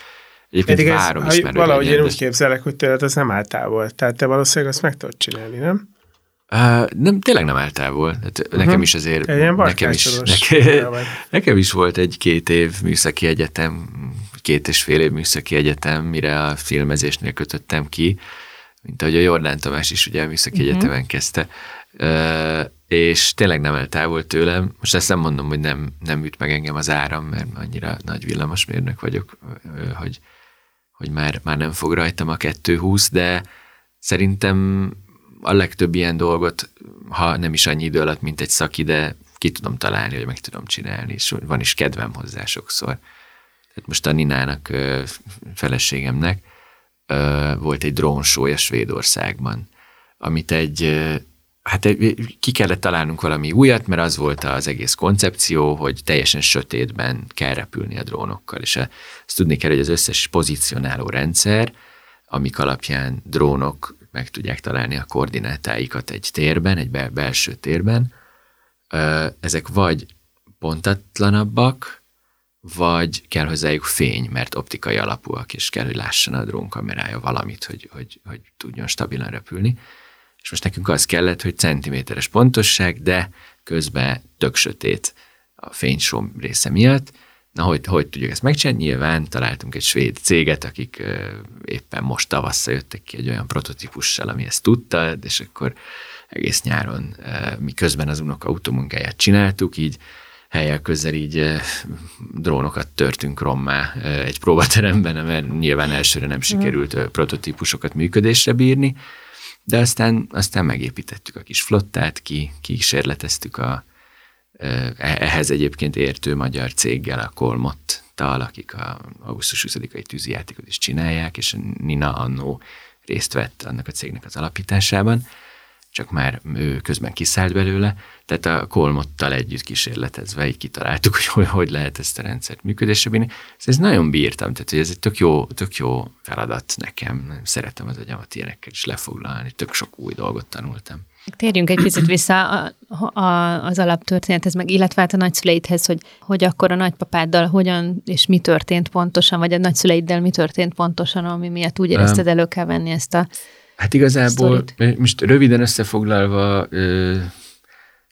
egyébként 0.51 0.79
Pedig 0.79 0.93
várom 0.93 1.25
ez, 1.25 1.35
is, 1.35 1.43
mert 1.43 1.57
Valahogy 1.57 1.87
én 1.87 2.03
úgy 2.03 2.17
képzelek, 2.17 2.63
hogy 2.63 2.77
tőled 2.77 3.03
az 3.03 3.15
nem 3.15 3.31
áll 3.31 3.45
távol. 3.45 3.91
Tehát 3.91 4.17
te 4.17 4.27
valószínűleg 4.27 4.73
azt 4.73 4.83
meg 4.83 4.97
tudod 4.97 5.17
csinálni, 5.17 5.57
nem? 5.57 5.94
Uh, 6.51 6.91
nem, 6.91 7.21
tényleg 7.21 7.45
nem 7.45 7.57
áll 7.57 7.71
távol. 7.71 8.19
Hát 8.23 8.39
uh-huh. 8.39 8.65
Nekem 8.65 8.83
is 8.83 8.95
azért, 8.95 9.27
nekem 9.57 9.91
is, 9.91 10.19
neke, 10.19 10.89
nekem 11.31 11.57
is 11.57 11.73
volt 11.73 11.99
egy 11.99 12.19
két 12.19 12.49
év 12.49 12.75
műszaki 12.83 13.27
egyetem, 13.27 13.89
két 14.43 14.69
és 14.69 14.83
fél 14.83 15.01
év 15.01 15.11
műszaki 15.11 15.57
egyetem, 15.57 16.05
mire 16.05 16.43
a 16.43 16.57
filmezésnél 16.57 17.33
kötöttem 17.33 17.89
ki, 17.89 18.19
mint 18.83 19.03
ahogy 19.03 19.17
a 19.17 19.21
Jordán 19.21 19.59
Tamás 19.59 19.91
is 19.91 20.07
ugye 20.07 20.23
a 20.23 20.27
műszaki 20.27 20.61
uh-huh. 20.61 20.71
egyetemen 20.71 21.07
kezdte. 21.07 21.49
Uh, 21.99 22.71
és 22.87 23.35
tényleg 23.35 23.61
nem 23.61 23.75
el 23.75 23.89
távol 23.89 24.27
tőlem. 24.27 24.73
Most 24.79 24.95
ezt 24.95 25.09
nem 25.09 25.19
mondom, 25.19 25.49
hogy 25.49 25.61
nem, 25.61 25.93
nem 26.01 26.25
üt 26.25 26.39
meg 26.39 26.51
engem 26.51 26.75
az 26.75 26.91
áram, 26.91 27.25
mert 27.25 27.47
annyira 27.55 27.97
nagy 28.05 28.25
villamosmérnök 28.25 29.01
vagyok, 29.01 29.39
hogy, 29.95 30.21
hogy 30.93 31.11
már, 31.11 31.41
már 31.43 31.57
nem 31.57 31.73
fog 31.73 31.93
rajtam 31.93 32.29
a 32.29 32.37
220, 32.37 33.11
de 33.11 33.43
szerintem 33.99 34.91
a 35.47 35.53
legtöbb 35.53 35.95
ilyen 35.95 36.17
dolgot, 36.17 36.71
ha 37.09 37.37
nem 37.37 37.53
is 37.53 37.67
annyi 37.67 37.85
idő 37.85 38.01
alatt, 38.01 38.21
mint 38.21 38.41
egy 38.41 38.49
szaki, 38.49 38.83
de 38.83 39.17
ki 39.39 39.51
tudom 39.51 39.77
találni, 39.77 40.17
hogy 40.17 40.27
meg 40.27 40.41
tudom 40.41 40.65
csinálni, 40.67 41.13
és 41.13 41.35
van 41.47 41.61
is 41.61 41.75
kedvem 41.75 42.15
hozzá 42.15 42.45
sokszor. 42.45 42.99
Tehát 43.69 43.89
most 43.89 44.07
a 44.07 44.13
Ninának, 44.13 44.71
feleségemnek 45.55 46.43
volt 47.59 47.85
egy 47.85 47.93
drónsója 47.93 48.57
Svédországban, 48.57 49.69
amit 50.19 50.53
egy 50.53 51.01
hát 51.63 51.89
ki 52.41 52.53
kellett 52.53 52.81
találnunk 52.81 53.21
valami 53.21 53.53
újat, 53.53 53.87
mert 53.87 54.03
az 54.03 54.17
volt 54.17 54.45
az 54.45 54.69
egész 54.69 54.95
koncepció, 54.95 55.75
hogy 55.75 56.01
teljesen 56.05 56.41
sötétben 56.41 57.25
kell 57.29 57.55
repülni 57.55 57.99
a 57.99 58.03
drónokkal, 58.03 58.61
és 58.61 58.77
ezt 58.77 59.37
tudni 59.37 59.57
kell, 59.57 59.71
hogy 59.71 59.81
az 59.81 59.89
összes 59.89 60.27
pozícionáló 60.27 61.07
rendszer, 61.07 61.73
amik 62.27 62.59
alapján 62.59 63.23
drónok 63.25 63.97
meg 64.15 64.31
tudják 64.31 64.61
találni 64.61 64.97
a 64.97 65.05
koordinátáikat 65.05 66.11
egy 66.11 66.29
térben, 66.33 66.77
egy 66.79 66.91
belső 66.91 67.55
térben, 67.55 68.13
ezek 69.41 69.69
vagy 69.69 70.07
pontatlanabbak, 70.59 72.03
vagy 72.61 73.29
kell 73.29 73.47
hozzájuk 73.47 73.85
fény, 73.85 74.29
mert 74.31 74.55
optikai 74.55 74.97
alapúak, 74.97 75.55
és 75.55 75.69
kell, 75.69 75.85
hogy 75.85 75.97
lásson 75.97 76.35
a 76.35 76.45
drónkamerája 76.45 77.21
valamit, 77.21 77.65
hogy, 77.65 77.89
hogy, 77.93 78.21
hogy 78.25 78.41
tudjon 78.57 78.87
stabilan 78.87 79.31
repülni 79.31 79.79
és 80.45 80.51
most 80.51 80.65
nekünk 80.65 80.89
az 80.89 81.05
kellett, 81.05 81.43
hogy 81.43 81.59
centiméteres 81.59 82.29
pontosság, 82.29 83.03
de 83.03 83.31
közben 83.63 84.23
tök 84.39 84.57
sötét 84.57 85.15
a 85.55 85.73
fénysom 85.73 86.35
része 86.39 86.71
miatt. 86.71 87.13
Na, 87.55 87.63
hogy, 87.63 87.87
hogy 87.87 88.07
tudjuk 88.07 88.31
ezt 88.31 88.43
megcsinálni? 88.43 88.85
Nyilván 88.85 89.29
találtunk 89.29 89.75
egy 89.75 89.83
svéd 89.83 90.17
céget, 90.17 90.65
akik 90.65 91.03
éppen 91.65 92.03
most 92.03 92.29
tavasszal 92.29 92.75
jöttek 92.75 93.03
ki 93.03 93.17
egy 93.17 93.29
olyan 93.29 93.47
prototípussal, 93.47 94.29
ami 94.29 94.45
ezt 94.45 94.63
tudta, 94.63 95.13
és 95.23 95.41
akkor 95.41 95.73
egész 96.29 96.63
nyáron 96.63 97.17
mi 97.59 97.73
közben 97.73 98.09
az 98.09 98.21
unoka 98.21 98.49
automunkáját 98.49 99.17
csináltuk, 99.17 99.77
így 99.77 99.97
helyek 100.49 100.83
közel 100.83 101.15
így 101.15 101.57
drónokat 102.35 102.89
törtünk 102.89 103.41
rommá 103.41 103.93
egy 104.03 104.39
próbateremben, 104.39 105.25
mert 105.25 105.59
nyilván 105.59 105.91
elsőre 105.91 106.27
nem 106.27 106.41
sikerült 106.41 107.09
prototípusokat 107.09 107.95
működésre 107.95 108.53
bírni, 108.53 108.97
de 109.65 109.79
aztán, 109.79 110.27
aztán 110.31 110.65
megépítettük 110.65 111.37
a 111.37 111.41
kis 111.41 111.63
flottát, 111.63 112.23
ki, 112.23 112.53
kísérleteztük 112.61 113.57
a, 113.57 113.85
ehhez 114.97 115.51
egyébként 115.51 115.97
értő 115.97 116.35
magyar 116.37 116.75
céggel, 116.75 117.19
a 117.19 117.31
Kolmottal, 117.35 118.41
akik 118.41 118.75
a 118.75 119.01
augusztus 119.21 119.67
20-ai 119.69 120.03
tűzijátékot 120.03 120.67
is 120.67 120.79
csinálják, 120.79 121.37
és 121.37 121.57
Nina 121.79 122.13
Annó 122.13 122.61
részt 123.07 123.33
vett 123.33 123.63
annak 123.63 123.89
a 123.89 123.93
cégnek 123.93 124.25
az 124.25 124.37
alapításában 124.37 125.27
csak 125.95 126.11
már 126.11 126.41
ő 126.55 126.77
közben 126.77 127.13
kiszállt 127.13 127.53
belőle, 127.53 127.97
tehát 128.25 128.47
a 128.63 128.67
Kolmottal 128.67 129.33
együtt 129.33 129.61
kísérletezve 129.61 130.47
így 130.47 130.57
kitaláltuk, 130.57 131.17
hogy 131.17 131.47
hogy, 131.47 131.71
lehet 131.71 131.99
ezt 131.99 132.19
a 132.19 132.23
rendszert 132.23 132.63
működésre 132.63 133.11
bírni. 133.11 133.29
Ez 133.65 133.77
nagyon 133.77 134.11
bírtam, 134.11 134.53
tehát 134.53 134.71
hogy 134.71 134.79
ez 134.79 134.91
egy 134.91 134.99
tök 134.99 135.17
jó, 135.17 135.47
tök 135.47 135.77
jó 135.77 136.11
feladat 136.23 136.75
nekem. 136.77 137.41
Szeretem 137.43 137.89
az 137.89 137.99
agyamat 137.99 138.35
ilyenekkel 138.35 138.73
is 138.73 138.85
lefoglalni, 138.85 139.51
tök 139.51 139.75
sok 139.75 139.99
új 139.99 140.15
dolgot 140.15 140.47
tanultam. 140.47 141.01
Térjünk 141.37 141.71
egy 141.71 141.83
picit 141.83 142.07
vissza 142.07 142.49
a, 142.51 142.73
a, 143.21 143.65
az 143.65 143.79
alaptörténethez, 143.79 144.55
meg 144.55 144.71
illetve 144.71 145.01
hát 145.01 145.13
a 145.13 145.17
nagyszüleidhez, 145.17 145.87
hogy, 145.87 145.99
hogy 146.21 146.45
akkor 146.45 146.73
a 146.73 146.75
nagypapáddal 146.75 147.47
hogyan 147.47 148.03
és 148.05 148.27
mi 148.27 148.39
történt 148.39 148.89
pontosan, 148.89 149.39
vagy 149.39 149.53
a 149.53 149.59
nagyszüleiddel 149.59 150.21
mi 150.21 150.31
történt 150.31 150.75
pontosan, 150.75 151.25
ami 151.25 151.49
miatt 151.49 151.79
úgy 151.79 151.91
érezted 151.91 152.27
elő 152.27 152.45
kell 152.47 152.65
venni 152.65 152.91
ezt 152.91 153.15
a 153.15 153.29
Hát 153.77 153.95
igazából, 153.95 154.65
sztorit. 154.67 154.99
most 154.99 155.21
röviden 155.21 155.61
összefoglalva, 155.61 156.67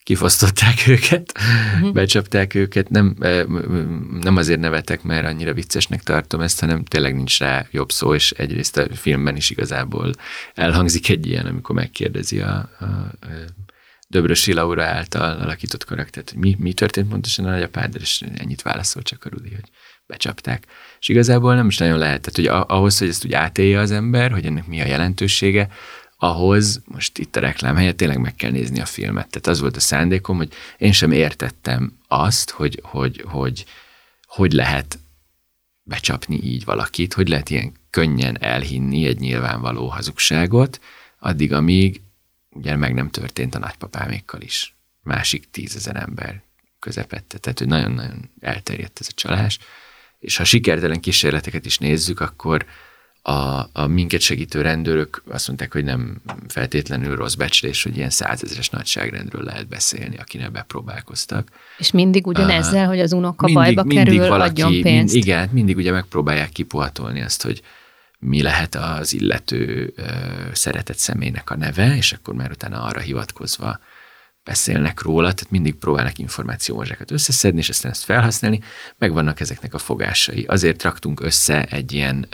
kifosztották 0.03 0.87
őket, 0.87 1.31
uh-huh. 1.75 1.93
becsapták 1.93 2.55
őket, 2.55 2.89
nem, 2.89 3.15
nem 4.21 4.35
azért 4.35 4.59
nevetek, 4.59 5.03
mert 5.03 5.25
annyira 5.25 5.53
viccesnek 5.53 6.03
tartom 6.03 6.41
ezt, 6.41 6.59
hanem 6.59 6.83
tényleg 6.83 7.15
nincs 7.15 7.39
rá 7.39 7.67
jobb 7.71 7.91
szó, 7.91 8.13
és 8.13 8.31
egyrészt 8.31 8.77
a 8.77 8.95
filmben 8.95 9.35
is 9.35 9.49
igazából 9.49 10.11
elhangzik 10.53 11.09
egy 11.09 11.27
ilyen, 11.27 11.45
amikor 11.45 11.75
megkérdezi 11.75 12.39
a, 12.39 12.69
a, 12.79 12.85
a 12.85 13.11
Döbrösi 14.07 14.53
Laura 14.53 14.83
által 14.83 15.39
alakított 15.39 15.85
karaktert, 15.85 16.29
hogy 16.29 16.39
mi, 16.39 16.55
mi 16.59 16.73
történt 16.73 17.09
pontosan 17.09 17.45
a 17.45 17.49
nagyapád, 17.49 17.95
és 17.99 18.23
ennyit 18.35 18.61
válaszol 18.61 19.01
csak 19.01 19.25
a 19.25 19.29
Rudi, 19.29 19.49
hogy 19.49 19.69
becsapták. 20.05 20.65
És 20.99 21.09
igazából 21.09 21.55
nem 21.55 21.67
is 21.67 21.77
nagyon 21.77 21.97
lehet, 21.97 22.21
tehát 22.21 22.51
hogy 22.51 22.65
ahhoz, 22.77 22.97
hogy 22.97 23.07
ezt 23.07 23.25
úgy 23.25 23.33
átélje 23.33 23.79
az 23.79 23.91
ember, 23.91 24.31
hogy 24.31 24.45
ennek 24.45 24.67
mi 24.67 24.81
a 24.81 24.85
jelentősége, 24.85 25.69
ahhoz, 26.23 26.81
most 26.85 27.17
itt 27.17 27.35
a 27.35 27.39
reklám 27.39 27.75
helyett 27.75 27.97
tényleg 27.97 28.19
meg 28.19 28.35
kell 28.35 28.51
nézni 28.51 28.79
a 28.79 28.85
filmet. 28.85 29.29
Tehát 29.29 29.47
az 29.47 29.59
volt 29.59 29.75
a 29.75 29.79
szándékom, 29.79 30.37
hogy 30.37 30.53
én 30.77 30.91
sem 30.91 31.11
értettem 31.11 31.97
azt, 32.07 32.49
hogy 32.49 32.79
hogy, 32.83 33.23
hogy, 33.27 33.65
hogy 34.25 34.51
lehet 34.51 34.99
becsapni 35.83 36.39
így 36.43 36.65
valakit, 36.65 37.13
hogy 37.13 37.27
lehet 37.27 37.49
ilyen 37.49 37.73
könnyen 37.89 38.37
elhinni 38.41 39.05
egy 39.05 39.19
nyilvánvaló 39.19 39.87
hazugságot, 39.87 40.81
addig, 41.19 41.53
amíg 41.53 42.01
ugye 42.49 42.75
meg 42.75 42.93
nem 42.93 43.09
történt 43.09 43.55
a 43.55 43.59
nagypapámékkal 43.59 44.41
is. 44.41 44.75
Másik 45.01 45.49
tízezer 45.51 45.95
ember 45.95 46.41
közepette. 46.79 47.37
Tehát, 47.37 47.59
hogy 47.59 47.67
nagyon-nagyon 47.67 48.29
elterjedt 48.39 48.99
ez 48.99 49.07
a 49.09 49.15
csalás 49.15 49.59
és 50.23 50.37
ha 50.37 50.43
sikertelen 50.43 50.99
kísérleteket 50.99 51.65
is 51.65 51.77
nézzük, 51.77 52.19
akkor 52.19 52.65
a, 53.25 53.69
a 53.73 53.87
minket 53.87 54.21
segítő 54.21 54.61
rendőrök 54.61 55.23
azt 55.29 55.47
mondták, 55.47 55.73
hogy 55.73 55.83
nem 55.83 56.21
feltétlenül 56.47 57.15
rossz 57.15 57.33
becslés, 57.33 57.83
hogy 57.83 57.97
ilyen 57.97 58.09
százezeres 58.09 58.69
nagyságrendről 58.69 59.43
lehet 59.43 59.67
beszélni, 59.67 60.17
akinek 60.17 60.51
bepróbálkoztak. 60.51 61.47
És 61.77 61.91
mindig 61.91 62.27
ugyanezzel, 62.27 62.83
uh, 62.83 62.89
hogy 62.89 62.99
az 62.99 63.13
unoka 63.13 63.45
mindig, 63.45 63.63
bajba 63.63 63.83
mindig 63.83 64.13
kerül, 64.13 64.27
valaki, 64.27 64.61
adjon 64.61 64.81
pénzt. 64.81 65.13
Mind, 65.13 65.25
igen, 65.25 65.49
mindig 65.51 65.77
ugye 65.77 65.91
megpróbálják 65.91 66.49
kipuhatolni 66.49 67.21
azt, 67.21 67.43
hogy 67.43 67.61
mi 68.19 68.41
lehet 68.41 68.75
az 68.75 69.13
illető 69.13 69.93
uh, 69.97 70.05
szeretett 70.53 70.97
személynek 70.97 71.49
a 71.49 71.55
neve, 71.55 71.95
és 71.95 72.11
akkor 72.11 72.33
már 72.33 72.51
utána 72.51 72.81
arra 72.81 72.99
hivatkozva 72.99 73.79
beszélnek 74.43 75.01
róla, 75.01 75.33
tehát 75.33 75.51
mindig 75.51 75.75
próbálnak 75.75 76.17
információmozsákat 76.17 77.11
összeszedni, 77.11 77.59
és 77.59 77.69
aztán 77.69 77.91
ezt 77.91 78.03
felhasználni, 78.03 78.59
megvannak 78.97 79.39
ezeknek 79.39 79.73
a 79.73 79.77
fogásai. 79.77 80.43
Azért 80.43 80.83
raktunk 80.83 81.21
össze 81.21 81.63
egy 81.63 81.91
ilyen 81.91 82.27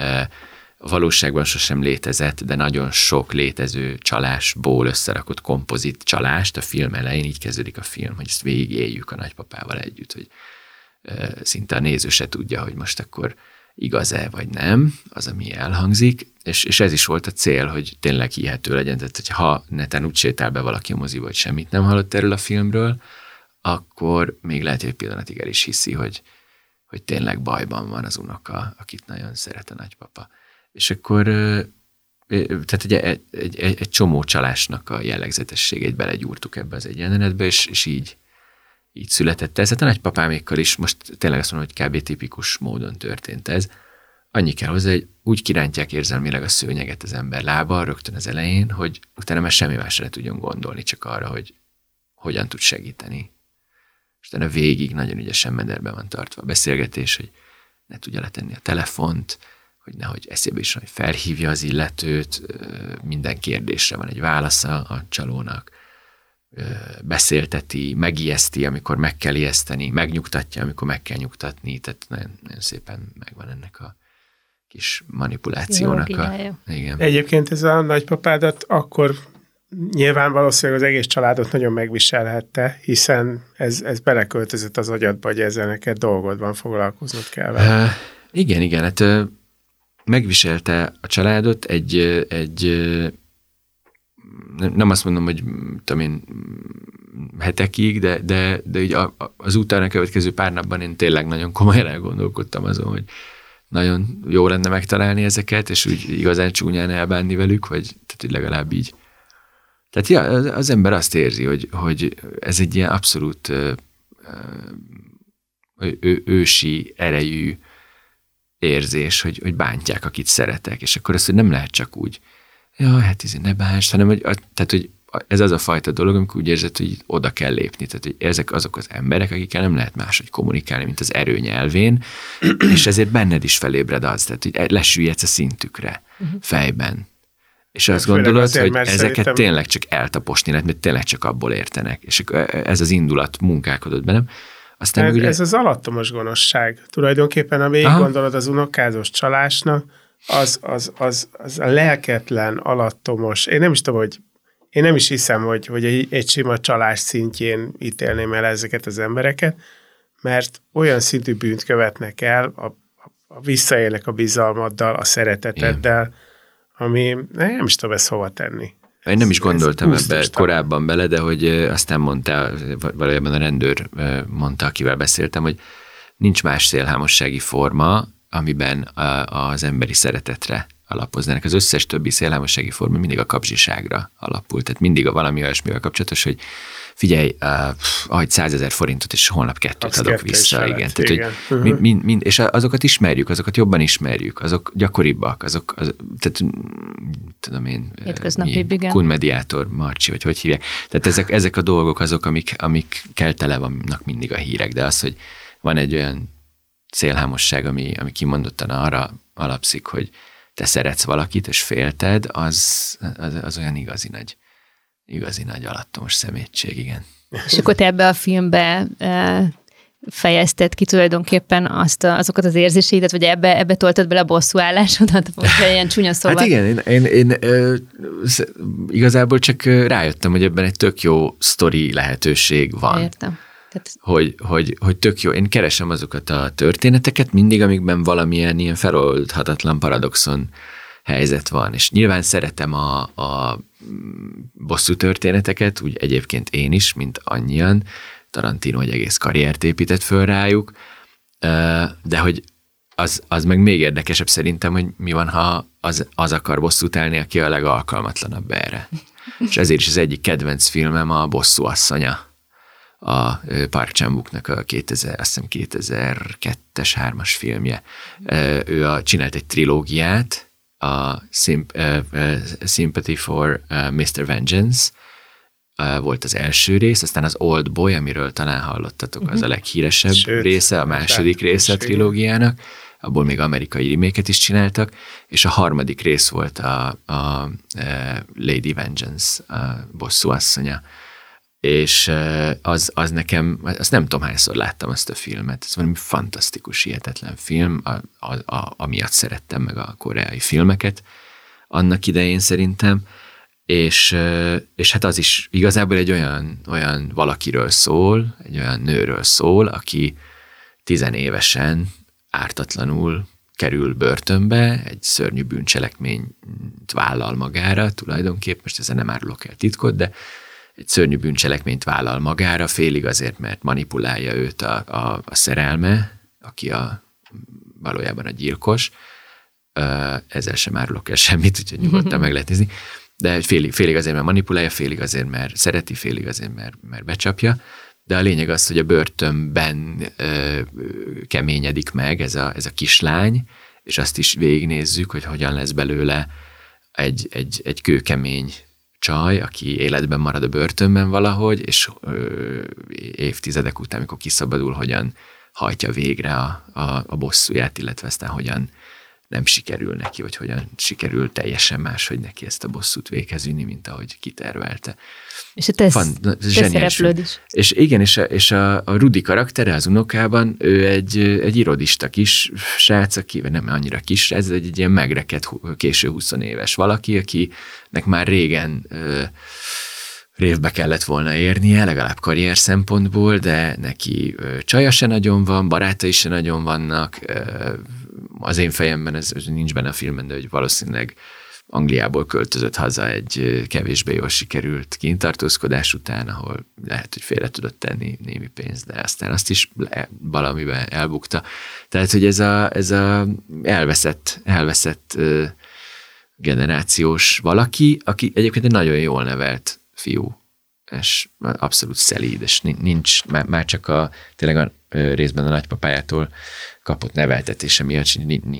valóságban 0.79 1.43
sosem 1.43 1.81
létezett, 1.81 2.43
de 2.43 2.55
nagyon 2.55 2.91
sok 2.91 3.33
létező 3.33 3.97
csalásból 3.97 4.87
összerakott 4.87 5.41
kompozit 5.41 6.03
csalást 6.03 6.57
a 6.57 6.61
film 6.61 6.93
elején, 6.93 7.23
így 7.23 7.39
kezdődik 7.39 7.77
a 7.77 7.83
film, 7.83 8.15
hogy 8.15 8.27
ezt 8.27 8.41
végigéljük 8.41 9.11
a 9.11 9.15
nagypapával 9.15 9.79
együtt, 9.79 10.13
hogy 10.13 10.27
szinte 11.41 11.75
a 11.75 11.79
néző 11.79 12.09
se 12.09 12.29
tudja, 12.29 12.63
hogy 12.63 12.73
most 12.73 12.99
akkor 12.99 13.35
igaz-e 13.75 14.29
vagy 14.29 14.49
nem, 14.49 14.99
az, 15.09 15.27
ami 15.27 15.53
elhangzik, 15.53 16.27
és, 16.43 16.63
és 16.63 16.79
ez 16.79 16.91
is 16.91 17.05
volt 17.05 17.27
a 17.27 17.31
cél, 17.31 17.67
hogy 17.67 17.97
tényleg 17.99 18.31
hihető 18.31 18.73
legyen, 18.73 18.97
tehát 18.97 19.15
hogy 19.15 19.27
ha 19.27 19.63
neten 19.67 20.05
úgy 20.05 20.15
sétál 20.15 20.49
be 20.49 20.61
valaki 20.61 20.93
a 20.93 20.95
moziba, 20.95 21.25
hogy 21.25 21.35
semmit 21.35 21.71
nem 21.71 21.83
hallott 21.83 22.13
erről 22.13 22.31
a 22.31 22.37
filmről, 22.37 23.01
akkor 23.61 24.37
még 24.41 24.63
lehet, 24.63 24.79
hogy 24.79 24.89
egy 24.89 24.95
pillanatig 24.95 25.39
el 25.39 25.47
is 25.47 25.63
hiszi, 25.63 25.93
hogy, 25.93 26.21
hogy 26.85 27.03
tényleg 27.03 27.41
bajban 27.41 27.89
van 27.89 28.05
az 28.05 28.17
unoka, 28.17 28.75
akit 28.77 29.05
nagyon 29.05 29.35
szeret 29.35 29.69
a 29.69 29.75
nagypapa. 29.75 30.29
És 30.79 30.89
akkor 30.89 31.23
tehát 32.27 32.83
egy, 32.83 32.93
egy, 32.93 33.21
egy, 33.31 33.75
egy 33.79 33.89
csomó 33.89 34.23
csalásnak 34.23 34.89
a 34.89 35.01
jellegzetességét 35.01 35.95
belegyúrtuk 35.95 36.55
ebbe 36.55 36.75
az 36.75 36.85
egy 36.85 36.97
jelenetbe, 36.97 37.45
és, 37.45 37.65
és 37.65 37.85
így, 37.85 38.17
így 38.93 39.09
született 39.09 39.57
ez. 39.57 39.69
Hát 39.69 39.81
a 39.81 39.85
nagypapámékkal 39.85 40.57
is 40.57 40.75
most 40.75 40.97
tényleg 41.17 41.39
azt 41.39 41.51
mondom, 41.51 41.69
hogy 41.75 41.87
kb. 41.87 42.03
tipikus 42.03 42.57
módon 42.57 42.97
történt 42.97 43.47
ez. 43.47 43.69
Annyi 44.31 44.51
kell 44.51 44.69
hozzá, 44.69 44.89
hogy 44.89 45.07
úgy 45.23 45.41
kirántják 45.41 45.93
érzelmileg 45.93 46.43
a 46.43 46.47
szőnyeget 46.47 47.03
az 47.03 47.13
ember 47.13 47.43
lába 47.43 47.83
rögtön 47.83 48.15
az 48.15 48.27
elején, 48.27 48.69
hogy 48.69 48.99
utána 49.15 49.39
már 49.39 49.51
semmi 49.51 49.75
másra 49.75 50.03
ne 50.03 50.09
tudjon 50.09 50.39
gondolni, 50.39 50.83
csak 50.83 51.03
arra, 51.03 51.27
hogy 51.27 51.53
hogyan 52.13 52.47
tud 52.47 52.59
segíteni. 52.59 53.31
És 54.21 54.27
utána 54.27 54.47
végig 54.47 54.93
nagyon 54.93 55.17
ügyesen 55.17 55.53
mederben 55.53 55.93
van 55.93 56.09
tartva 56.09 56.41
a 56.41 56.45
beszélgetés, 56.45 57.15
hogy 57.15 57.31
ne 57.85 57.99
tudja 57.99 58.21
letenni 58.21 58.53
a 58.53 58.59
telefont, 58.61 59.37
hogy 59.89 59.99
nehogy 59.99 60.27
eszébe 60.29 60.59
is, 60.59 60.73
hogy 60.73 60.89
felhívja 60.89 61.49
az 61.49 61.63
illetőt, 61.63 62.41
minden 63.03 63.39
kérdésre 63.39 63.97
van 63.97 64.07
egy 64.07 64.19
válasza 64.19 64.81
a 64.81 65.03
csalónak, 65.09 65.71
beszélteti, 67.03 67.93
megijeszti, 67.97 68.65
amikor 68.65 68.97
meg 68.97 69.17
kell 69.17 69.35
ijeszteni, 69.35 69.89
megnyugtatja, 69.89 70.61
amikor 70.61 70.87
meg 70.87 71.01
kell 71.01 71.17
nyugtatni, 71.17 71.79
tehát 71.79 72.05
nagyon, 72.09 72.39
nagyon 72.41 72.59
szépen 72.59 73.13
megvan 73.19 73.49
ennek 73.49 73.79
a 73.79 73.95
kis 74.67 75.03
manipulációnak 75.07 76.09
a... 76.09 76.33
Igen. 76.67 76.99
Egyébként 76.99 77.51
ez 77.51 77.63
a 77.63 77.81
nagypapádat 77.81 78.63
akkor 78.67 79.15
nyilván 79.91 80.31
valószínűleg 80.31 80.81
az 80.81 80.87
egész 80.87 81.05
családot 81.05 81.51
nagyon 81.51 81.73
megviselhette, 81.73 82.79
hiszen 82.81 83.43
ez, 83.57 83.81
ez 83.81 83.99
beleköltözött 83.99 84.77
az 84.77 84.89
agyadba, 84.89 85.27
hogy 85.27 85.39
ezzel 85.39 85.67
neked 85.67 85.97
dolgod 85.97 86.39
van, 86.39 86.53
foglalkoznod 86.53 87.29
kell 87.29 87.51
vele. 87.51 87.83
Uh, 87.83 87.89
igen, 88.31 88.61
igen, 88.61 88.81
hát 88.83 89.29
megviselte 90.05 90.93
a 91.01 91.07
családot 91.07 91.65
egy, 91.65 91.97
egy 92.29 92.87
nem 94.57 94.89
azt 94.89 95.05
mondom, 95.05 95.23
hogy 95.23 95.43
tudom 95.83 96.01
én, 96.01 96.23
hetekig, 97.39 97.99
de, 97.99 98.19
de, 98.19 98.61
de 98.65 98.81
így 98.81 98.95
az 99.37 99.55
utána 99.55 99.87
következő 99.87 100.33
pár 100.33 100.53
napban 100.53 100.81
én 100.81 100.95
tényleg 100.95 101.27
nagyon 101.27 101.51
komolyan 101.51 101.87
elgondolkodtam 101.87 102.63
azon, 102.63 102.87
hogy 102.87 103.03
nagyon 103.67 104.23
jó 104.27 104.47
lenne 104.47 104.69
megtalálni 104.69 105.23
ezeket, 105.23 105.69
és 105.69 105.85
úgy 105.85 106.05
igazán 106.09 106.51
csúnyán 106.51 106.89
elbánni 106.89 107.35
velük, 107.35 107.67
vagy 107.67 107.83
tehát 107.83 108.21
hogy 108.21 108.31
legalább 108.31 108.71
így. 108.71 108.93
Tehát 109.89 110.07
ja, 110.07 110.21
az 110.53 110.69
ember 110.69 110.93
azt 110.93 111.15
érzi, 111.15 111.43
hogy, 111.43 111.67
hogy 111.71 112.15
ez 112.39 112.59
egy 112.59 112.75
ilyen 112.75 112.89
abszolút 112.89 113.49
ö, 113.49 113.71
ö, 115.75 116.15
ősi 116.25 116.93
erejű 116.97 117.57
érzés, 118.59 119.21
hogy, 119.21 119.39
hogy 119.43 119.55
bántják, 119.55 120.05
akit 120.05 120.27
szeretek, 120.27 120.81
és 120.81 120.95
akkor 120.95 121.15
ezt 121.15 121.25
hogy 121.25 121.35
nem 121.35 121.51
lehet 121.51 121.71
csak 121.71 121.97
úgy, 121.97 122.19
ja, 122.77 122.99
hát 122.99 123.23
ez 123.23 123.33
ne 123.33 123.53
bánts, 123.53 123.91
hanem 123.91 124.07
hogy, 124.07 124.21
tehát, 124.53 124.71
hogy 124.71 124.89
ez 125.27 125.39
az 125.39 125.51
a 125.51 125.57
fajta 125.57 125.91
dolog, 125.91 126.15
amikor 126.15 126.41
úgy 126.41 126.47
érzed, 126.47 126.77
hogy 126.77 126.97
oda 127.05 127.29
kell 127.29 127.53
lépni. 127.53 127.85
Tehát, 127.85 128.03
hogy 128.03 128.15
ezek 128.19 128.51
azok 128.51 128.77
az 128.77 128.87
emberek, 128.89 129.31
akikkel 129.31 129.61
nem 129.61 129.75
lehet 129.75 129.95
máshogy 129.95 130.29
kommunikálni, 130.29 130.85
mint 130.85 130.99
az 130.99 131.13
erő 131.13 131.39
nyelvén, 131.39 132.03
és 132.73 132.87
ezért 132.87 133.09
benned 133.09 133.43
is 133.43 133.57
felébred 133.57 134.03
az, 134.03 134.23
tehát, 134.23 134.43
hogy 134.43 134.71
lesüllyedsz 134.71 135.23
a 135.23 135.27
szintükre 135.27 136.03
uh-huh. 136.19 136.41
fejben. 136.41 137.07
És 137.71 137.87
azt 137.87 138.05
gondolod, 138.05 138.41
azért, 138.41 138.67
hogy 138.67 138.75
ezeket 138.75 138.97
szerintem... 138.97 139.33
tényleg 139.33 139.65
csak 139.65 139.81
eltaposni 139.87 140.51
lehet, 140.51 140.65
mert 140.65 140.77
tényleg 140.77 141.03
csak 141.03 141.23
abból 141.23 141.51
értenek. 141.51 142.03
És 142.03 142.23
ez 142.63 142.81
az 142.81 142.89
indulat 142.89 143.41
munkálkodott 143.41 144.03
bennem. 144.03 144.29
Aztán 144.81 145.05
ez, 145.05 145.15
ugye... 145.15 145.27
ez 145.27 145.39
az 145.39 145.53
alattomos 145.53 146.11
gonoszság. 146.11 146.81
Tulajdonképpen, 146.87 147.61
a 147.61 147.69
végig 147.69 147.97
gondolod 147.97 148.33
az 148.33 148.47
unokázós 148.47 149.09
csalásnak, 149.09 149.85
az, 150.27 150.59
az, 150.61 150.91
az, 150.97 151.29
az 151.31 151.59
a 151.59 151.67
lelketlen, 151.67 152.57
alattomos, 152.57 153.45
én 153.45 153.59
nem 153.59 153.71
is 153.71 153.81
tudom, 153.81 153.99
hogy 153.99 154.17
én 154.69 154.83
nem 154.83 154.95
is 154.95 155.07
hiszem, 155.07 155.43
hogy, 155.43 155.65
hogy 155.65 155.85
egy, 155.85 156.07
egy 156.09 156.29
sima 156.29 156.57
csalás 156.57 156.99
szintjén 156.99 157.73
ítélném 157.77 158.33
el 158.33 158.45
ezeket 158.45 158.85
az 158.85 158.99
embereket, 158.99 159.57
mert 160.21 160.61
olyan 160.73 160.99
szintű 160.99 161.35
bűnt 161.35 161.63
követnek 161.63 162.21
el, 162.21 162.53
a, 162.55 162.65
a 163.27 163.39
visszaélnek 163.39 164.07
a 164.07 164.11
bizalmaddal, 164.11 164.95
a 164.95 165.03
szereteteddel, 165.03 166.01
Igen. 166.01 166.13
ami 166.77 167.17
nem 167.33 167.65
is 167.65 167.75
tudom 167.75 167.95
ezt 167.95 168.07
hova 168.07 168.29
tenni. 168.29 168.73
Én 169.09 169.17
nem 169.17 169.29
is 169.29 169.39
gondoltam 169.39 169.93
ebbe 169.93 170.25
korábban 170.33 170.85
bele, 170.85 171.07
de 171.07 171.19
hogy 171.19 171.47
aztán 171.47 171.99
mondta, 171.99 172.51
valójában 172.93 173.33
a 173.33 173.37
rendőr 173.37 173.89
mondta, 174.27 174.65
akivel 174.65 174.95
beszéltem, 174.95 175.41
hogy 175.41 175.59
nincs 176.17 176.43
más 176.43 176.65
szélhámossági 176.65 177.39
forma, 177.39 178.07
amiben 178.29 178.89
az 179.25 179.63
emberi 179.63 179.93
szeretetre 179.93 180.67
alapoznának. 180.87 181.43
Az 181.43 181.53
összes 181.53 181.85
többi 181.85 182.09
szélhámossági 182.09 182.71
forma 182.71 182.97
mindig 182.97 183.19
a 183.19 183.25
kapzsiságra 183.25 184.11
alapul. 184.19 184.61
Tehát 184.61 184.81
mindig 184.81 185.07
a 185.07 185.11
valami 185.11 185.41
olyasmivel 185.41 185.79
kapcsolatos, 185.79 186.23
hogy 186.23 186.39
figyelj, 186.99 187.35
uh, 187.41 187.75
ahogy 188.07 188.29
százezer 188.29 188.71
forintot, 188.71 189.13
és 189.13 189.27
holnap 189.27 189.57
kettőt 189.57 189.83
Azt 189.89 189.99
adok 189.99 190.21
vissza. 190.21 190.65
Igen. 190.65 190.77
Lehet, 190.77 190.93
Tehát, 190.93 191.11
igen. 191.11 191.31
Hogy 191.47 191.61
mind, 191.61 191.79
mind, 191.79 192.03
mind, 192.03 192.21
és 192.25 192.39
azokat 192.39 192.83
ismerjük, 192.83 193.29
azokat 193.29 193.57
jobban 193.57 193.79
ismerjük, 193.79 194.41
azok 194.41 194.71
gyakoribbak, 194.73 195.43
azok, 195.43 195.73
az, 195.75 195.93
tehát 196.19 196.41
tudom 197.39 197.65
én, 197.65 197.91
Hétköznapi, 198.03 198.65
igen. 198.69 198.91
kun 198.91 199.05
mediátor, 199.05 199.67
Marcsi, 199.67 200.11
vagy 200.11 200.23
hogy 200.23 200.37
hívják. 200.37 200.63
Tehát 200.89 201.07
ezek, 201.07 201.31
ezek 201.31 201.57
a 201.57 201.61
dolgok 201.61 201.99
azok, 201.99 202.25
amik, 202.25 202.53
amik 202.57 203.03
kell 203.13 203.33
tele 203.33 203.57
vannak 203.57 204.05
mindig 204.05 204.31
a 204.31 204.37
hírek, 204.37 204.71
de 204.71 204.85
az, 204.85 204.99
hogy 204.99 205.15
van 205.61 205.77
egy 205.77 205.93
olyan 205.93 206.29
célhámosság, 206.91 207.65
ami, 207.65 207.93
ami 207.99 208.11
kimondottan 208.11 208.69
arra 208.69 209.13
alapszik, 209.33 209.85
hogy 209.85 210.09
te 210.53 210.65
szeretsz 210.65 211.03
valakit, 211.03 211.47
és 211.47 211.61
félted, 211.61 212.25
az, 212.27 212.97
az, 213.17 213.33
az 213.41 213.57
olyan 213.57 213.75
igazi 213.75 214.09
nagy, 214.11 214.37
igazi 215.09 215.43
nagy 215.43 215.65
alattomos 215.65 216.13
szemétség, 216.13 216.77
igen. 216.77 217.05
És 217.45 217.57
akkor 217.57 217.75
te 217.75 217.85
ebbe 217.85 218.07
a 218.07 218.13
filmbe 218.13 218.87
e, 218.97 219.43
fejezted 220.09 220.73
ki 220.73 220.85
tulajdonképpen 220.85 221.67
azt 221.67 222.03
a, 222.03 222.17
azokat 222.17 222.45
az 222.45 222.55
érzéseidet, 222.55 223.11
vagy 223.11 223.23
ebbe, 223.23 223.57
ebbe 223.57 223.75
toltad 223.75 224.07
bele 224.07 224.19
a 224.19 224.23
bosszúállásodat, 224.23 225.29
vagy 225.35 225.49
ilyen 225.71 225.87
csúnya 225.87 226.13
szóval? 226.13 226.37
Hát 226.37 226.47
igen, 226.47 226.65
én, 226.65 226.77
én, 226.85 227.05
én 227.05 227.37
ö, 227.39 227.75
igazából 228.87 229.39
csak 229.39 229.63
rájöttem, 229.63 230.31
hogy 230.31 230.43
ebben 230.43 230.65
egy 230.65 230.75
tök 230.75 231.01
jó 231.01 231.35
sztori 231.39 231.93
lehetőség 231.93 232.79
van. 232.79 233.01
Értem. 233.01 233.37
Tehát... 233.71 233.91
Hogy, 233.99 234.35
hogy, 234.37 234.77
hogy 234.79 234.97
tök 234.97 235.21
jó. 235.21 235.31
Én 235.31 235.49
keresem 235.49 235.89
azokat 235.89 236.29
a 236.29 236.51
történeteket 236.55 237.33
mindig, 237.33 237.61
amikben 237.61 238.03
valamilyen 238.03 238.59
ilyen 238.59 238.75
feloldhatatlan 238.75 239.79
paradoxon 239.79 240.49
helyzet 241.09 241.49
van. 241.49 241.73
És 241.73 241.91
nyilván 241.91 242.21
szeretem 242.21 242.73
a, 242.73 243.01
a 243.01 243.59
bosszú 244.53 244.95
történeteket, 244.95 245.81
úgy 245.81 245.97
egyébként 245.97 246.49
én 246.49 246.71
is, 246.71 246.93
mint 246.93 247.19
annyian. 247.23 247.83
Tarantino 248.29 248.79
egy 248.79 248.89
egész 248.89 249.17
karriert 249.17 249.63
épített 249.63 250.01
föl 250.01 250.25
rájuk, 250.25 250.71
de 252.03 252.19
hogy 252.19 252.43
az, 252.95 253.23
az 253.27 253.45
meg 253.45 253.59
még 253.59 253.79
érdekesebb 253.79 254.29
szerintem, 254.29 254.71
hogy 254.71 254.85
mi 254.97 255.11
van, 255.11 255.29
ha 255.29 255.65
az, 255.79 256.07
az 256.15 256.31
akar 256.31 256.59
bosszút 256.59 256.95
állni, 256.95 257.17
aki 257.17 257.39
a 257.39 257.49
legalkalmatlanabb 257.49 258.51
erre. 258.51 258.89
És 259.39 259.57
ezért 259.57 259.79
is 259.79 259.87
az 259.87 259.97
egyik 259.97 260.21
kedvenc 260.21 260.67
filmem 260.67 261.09
a 261.09 261.27
Bosszú 261.27 261.65
asszonya 261.65 262.27
a 262.99 263.35
Park 263.69 263.91
chan 263.91 264.25
a 264.43 264.63
2000, 264.63 265.19
azt 265.19 265.41
hiszem 265.49 265.69
2002-es, 265.69 266.91
3-as 266.95 267.33
filmje. 267.37 267.83
Ő 268.65 268.87
a, 268.87 269.03
csinált 269.03 269.35
egy 269.35 269.45
trilógiát, 269.45 270.48
a 270.79 271.21
Symp- 271.31 271.77
uh, 271.77 272.35
Sympathy 272.65 273.15
for 273.15 273.61
uh, 273.69 273.91
Mr. 273.91 274.25
Vengeance, 274.25 274.89
uh, 275.77 275.99
volt 275.99 276.23
az 276.23 276.35
első 276.35 276.77
rész, 276.77 277.01
aztán 277.01 277.23
az 277.23 277.35
Old 277.37 277.71
Boy, 277.71 277.93
amiről 277.93 278.31
talán 278.31 278.61
hallottatok, 278.61 279.21
uh-huh. 279.21 279.35
az 279.35 279.41
a 279.41 279.45
mhm. 279.45 279.55
leghíresebb 279.55 280.13
Sőt, 280.13 280.43
része, 280.43 280.81
a 280.81 280.85
második 280.85 281.41
része 281.41 281.73
a 281.73 281.77
trilógiának, 281.77 282.59
abból 282.99 283.23
még 283.23 283.39
amerikai 283.39 283.89
reméket 283.89 284.27
is 284.27 284.37
csináltak, 284.37 284.91
és 285.27 285.45
a 285.45 285.49
harmadik 285.49 286.01
rész 286.01 286.29
volt 286.29 286.59
a, 286.59 286.99
a, 287.05 287.13
a 287.13 287.49
Lady 288.35 288.73
Vengeance, 288.73 289.43
a 289.53 289.87
bosszú 289.91 290.29
asszonya 290.29 290.81
és 291.59 292.11
az, 292.61 292.91
az 292.93 293.11
nekem, 293.11 293.59
azt 293.63 293.91
nem 293.91 294.01
tudom 294.01 294.21
hányszor 294.21 294.55
láttam 294.55 294.89
azt 294.89 295.09
a 295.09 295.15
filmet, 295.15 295.63
ez 295.67 295.75
valami 295.75 295.95
fantasztikus, 295.95 296.83
hihetetlen 296.83 297.35
film, 297.35 297.81
a, 297.83 297.91
a, 298.19 298.55
a, 298.55 298.73
amiatt 298.77 299.11
szerettem 299.11 299.61
meg 299.61 299.77
a 299.77 299.95
koreai 299.97 300.39
filmeket 300.39 301.03
annak 301.67 302.07
idején 302.07 302.39
szerintem, 302.39 303.01
és, 303.65 304.17
és 304.75 304.91
hát 304.91 305.03
az 305.03 305.17
is 305.17 305.47
igazából 305.51 305.97
egy 305.97 306.11
olyan, 306.11 306.59
olyan 306.67 307.11
valakiről 307.13 307.69
szól, 307.69 308.35
egy 308.43 308.57
olyan 308.57 308.81
nőről 308.81 309.23
szól, 309.23 309.67
aki 309.67 310.17
tizenévesen 310.83 311.87
ártatlanul 312.29 313.27
kerül 313.53 313.93
börtönbe, 313.93 314.83
egy 314.85 315.03
szörnyű 315.03 315.43
bűncselekményt 315.43 316.91
vállal 316.93 317.35
magára, 317.35 317.91
tulajdonképpen, 317.91 318.61
most 318.63 318.79
ezen 318.79 318.95
nem 318.95 319.09
árulok 319.09 319.45
el 319.45 319.55
titkot, 319.55 319.95
de 319.95 320.11
egy 320.79 320.87
szörnyű 320.87 321.17
bűncselekményt 321.17 321.83
vállal 321.83 322.19
magára, 322.19 322.67
félig 322.67 323.05
azért, 323.05 323.39
mert 323.39 323.63
manipulálja 323.63 324.33
őt 324.33 324.61
a, 324.61 324.83
a, 324.87 325.21
a 325.25 325.35
szerelme, 325.35 326.19
aki 326.41 326.71
a, 326.71 327.03
valójában 327.79 328.25
a 328.25 328.29
gyilkos. 328.29 328.91
Ezzel 330.27 330.55
sem 330.55 330.77
árulok 330.77 331.09
el 331.09 331.15
semmit, 331.15 331.59
úgyhogy 331.59 331.79
nyugodtan 331.79 332.19
meg 332.19 332.31
lehet 332.31 332.49
nézni. 332.49 332.67
De 333.15 333.41
félig, 333.41 333.73
félig 333.73 333.95
azért, 333.95 334.13
mert 334.13 334.25
manipulálja, 334.25 334.69
félig 334.69 335.01
azért, 335.01 335.29
mert 335.29 335.55
szereti, 335.55 335.93
félig 335.93 336.27
azért, 336.27 336.55
mert, 336.55 336.75
mert 336.81 337.05
becsapja. 337.05 337.61
De 338.03 338.17
a 338.17 338.21
lényeg 338.21 338.49
az, 338.49 338.67
hogy 338.67 338.77
a 338.77 338.83
börtönben 338.83 340.05
ö, 340.17 340.61
keményedik 341.27 341.91
meg 341.91 342.21
ez 342.21 342.35
a, 342.35 342.55
ez 342.55 342.65
a 342.65 342.71
kislány, 342.71 343.43
és 343.83 343.97
azt 343.97 344.17
is 344.17 344.33
végignézzük, 344.33 345.11
hogy 345.11 345.23
hogyan 345.23 345.53
lesz 345.53 345.71
belőle 345.71 346.27
egy, 346.91 347.27
egy, 347.31 347.61
egy 347.63 347.81
kőkemény 347.81 348.53
csaj, 348.99 349.39
aki 349.39 349.79
életben 349.79 350.19
marad 350.19 350.43
a 350.43 350.47
börtönben 350.47 351.09
valahogy, 351.09 351.67
és 351.67 351.89
ö, 352.01 352.61
évtizedek 353.15 353.79
után, 353.79 353.99
amikor 353.99 354.17
kiszabadul, 354.17 354.73
hogyan 354.73 355.13
hajtja 355.51 355.91
végre 355.91 356.35
a, 356.35 356.63
a, 356.73 357.03
a 357.07 357.15
bosszúját, 357.15 357.77
illetve 357.77 358.07
aztán 358.07 358.29
hogyan 358.29 358.69
nem 359.29 359.45
sikerül 359.45 359.95
neki, 359.95 360.21
vagy 360.21 360.35
hogyan 360.35 360.69
sikerül 360.77 361.31
teljesen 361.31 361.79
más, 361.79 362.07
hogy 362.07 362.19
neki 362.19 362.45
ezt 362.45 362.63
a 362.63 362.67
bosszút 362.67 363.09
véghez 363.09 363.45
vinni, 363.45 363.63
mint 363.63 363.87
ahogy 363.87 364.19
kitervelte. 364.19 364.95
És 365.53 365.67
a 365.67 365.71
te, 365.71 365.89
Fan, 365.89 366.13
te 366.21 366.35
is. 367.17 367.39
És 367.49 367.71
igen, 367.71 368.01
és 368.01 368.17
a, 368.17 368.23
és 368.23 368.51
a, 368.51 368.75
a 368.77 368.97
Rudi 368.97 369.21
karaktere 369.21 369.73
az 369.73 369.87
unokában, 369.87 370.55
ő 370.59 370.87
egy, 370.87 371.17
egy 371.19 371.55
irodista 371.55 372.09
kis 372.09 372.51
srác, 372.77 373.15
aki 373.15 373.39
nem 373.39 373.67
annyira 373.67 373.99
kis, 373.99 374.31
ez 374.31 374.49
egy, 374.49 374.65
egy 374.65 374.77
ilyen 374.77 374.91
megreket 374.91 375.49
késő 375.77 376.09
20 376.09 376.31
éves 376.31 376.75
valaki, 376.75 377.17
akinek 377.17 378.05
már 378.05 378.27
régen 378.27 378.85
ö, 378.89 379.23
révbe 380.39 380.71
kellett 380.71 381.03
volna 381.03 381.33
érnie, 381.33 381.85
legalább 381.85 382.19
karrier 382.19 382.57
szempontból, 382.57 383.37
de 383.37 383.75
neki 383.81 384.35
csaja 384.59 384.91
se 384.91 385.07
nagyon 385.07 385.43
van, 385.43 385.69
barátai 385.69 386.11
se 386.11 386.29
nagyon 386.29 386.63
vannak, 386.63 387.19
az 388.39 388.57
én 388.57 388.71
fejemben 388.71 389.15
ez, 389.15 389.31
ez 389.35 389.45
nincs 389.45 389.73
benne 389.73 389.89
a 389.89 389.93
filmben, 389.93 390.27
de 390.27 390.33
hogy 390.33 390.49
valószínűleg 390.49 391.15
Angliából 391.71 392.25
költözött 392.25 392.75
haza 392.75 393.09
egy 393.09 393.63
kevésbé 393.67 394.15
jól 394.15 394.29
sikerült 394.29 394.95
kintartózkodás 394.99 395.93
után, 395.93 396.27
ahol 396.27 396.65
lehet, 396.85 397.13
hogy 397.13 397.23
félre 397.23 397.49
tudott 397.49 397.79
tenni 397.79 398.17
némi 398.25 398.47
pénzt, 398.47 398.85
de 398.85 399.01
aztán 399.01 399.31
azt 399.31 399.49
is 399.49 399.71
valamiben 400.21 400.85
elbukta. 400.89 401.43
Tehát, 401.89 402.11
hogy 402.11 402.25
ez 402.25 402.39
a, 402.39 402.75
ez 402.75 402.91
a 402.91 403.27
elveszett, 403.63 404.41
elveszett 404.43 405.17
generációs 406.35 407.39
valaki, 407.43 408.01
aki 408.03 408.31
egyébként 408.35 408.65
egy 408.65 408.71
nagyon 408.71 408.97
jól 408.97 409.23
nevelt 409.23 409.78
fiú, 409.99 410.37
és 410.91 411.29
abszolút 411.39 411.95
szelíd, 411.95 412.41
és 412.41 412.61
nincs, 412.61 413.25
már, 413.25 413.65
csak 413.65 413.87
a, 413.87 414.11
tényleg 414.35 414.57
a 414.57 414.71
részben 414.89 415.45
a 415.45 415.49
nagypapájától 415.49 416.33
kapott 416.83 417.13
neveltetése 417.13 417.83
miatt 417.83 418.13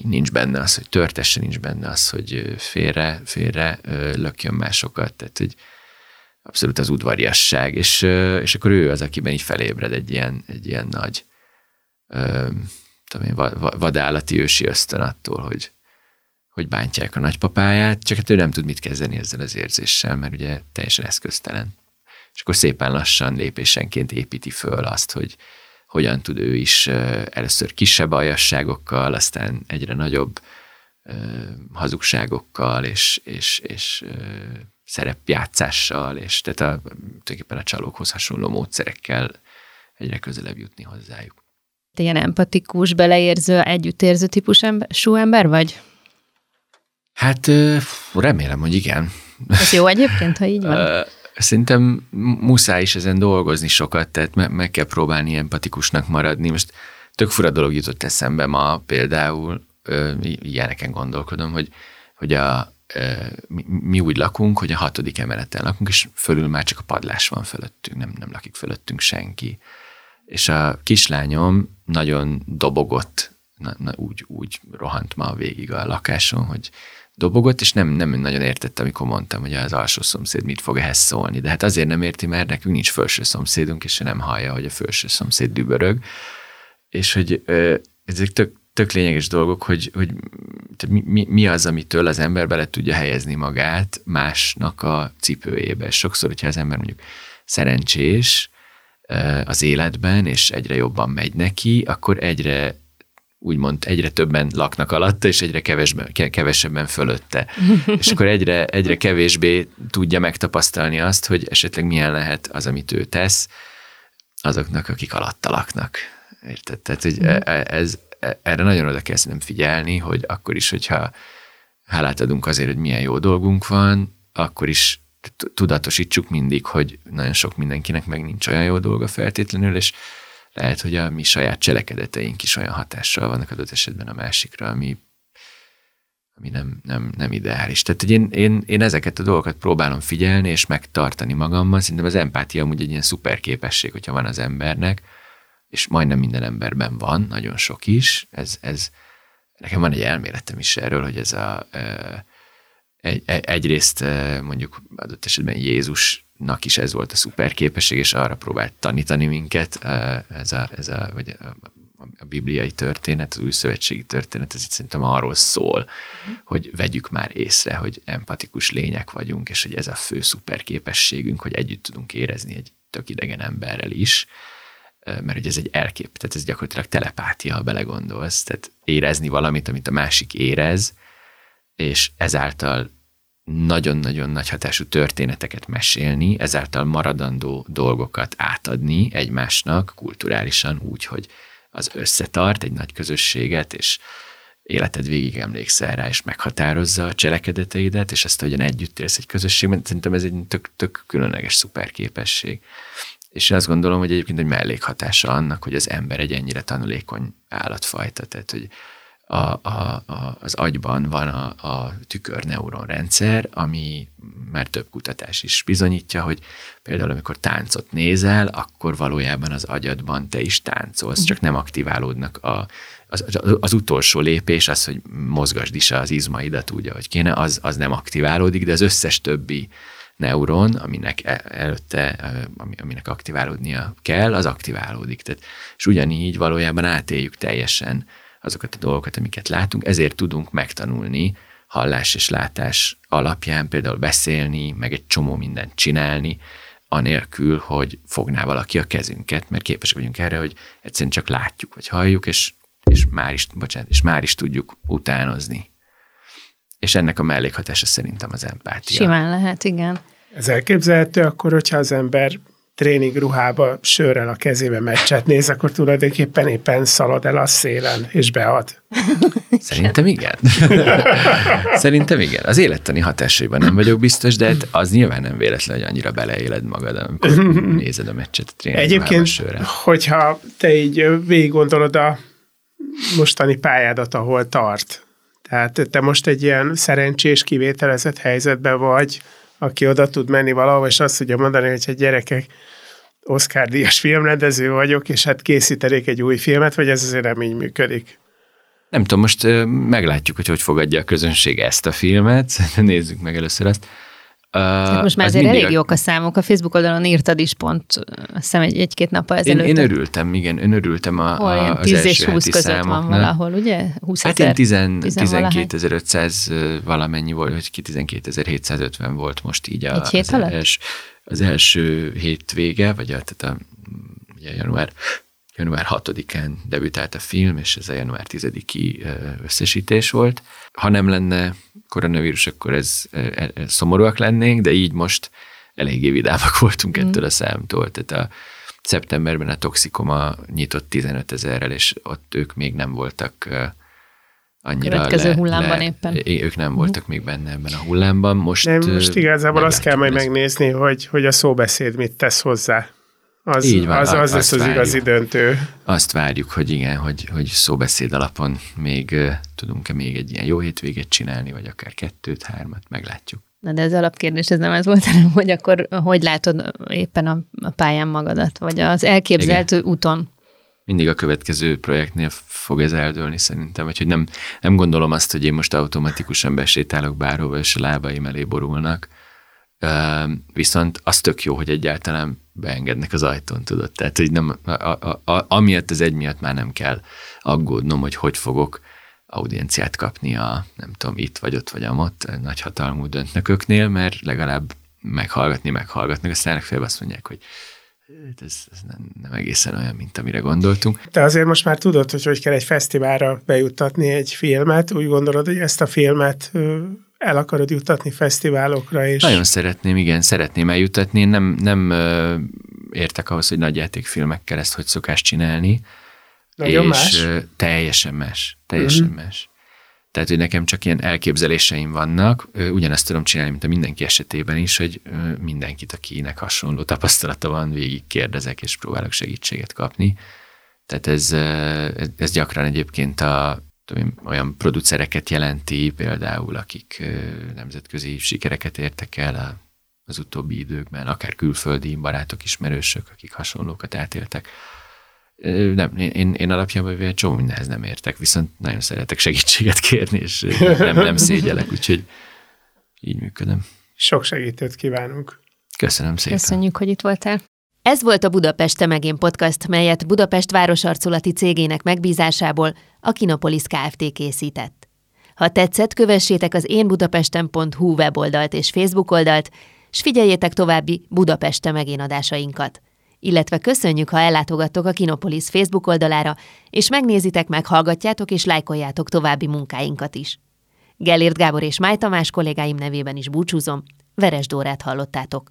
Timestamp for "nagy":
10.92-11.26, 184.30-184.50, 192.72-192.94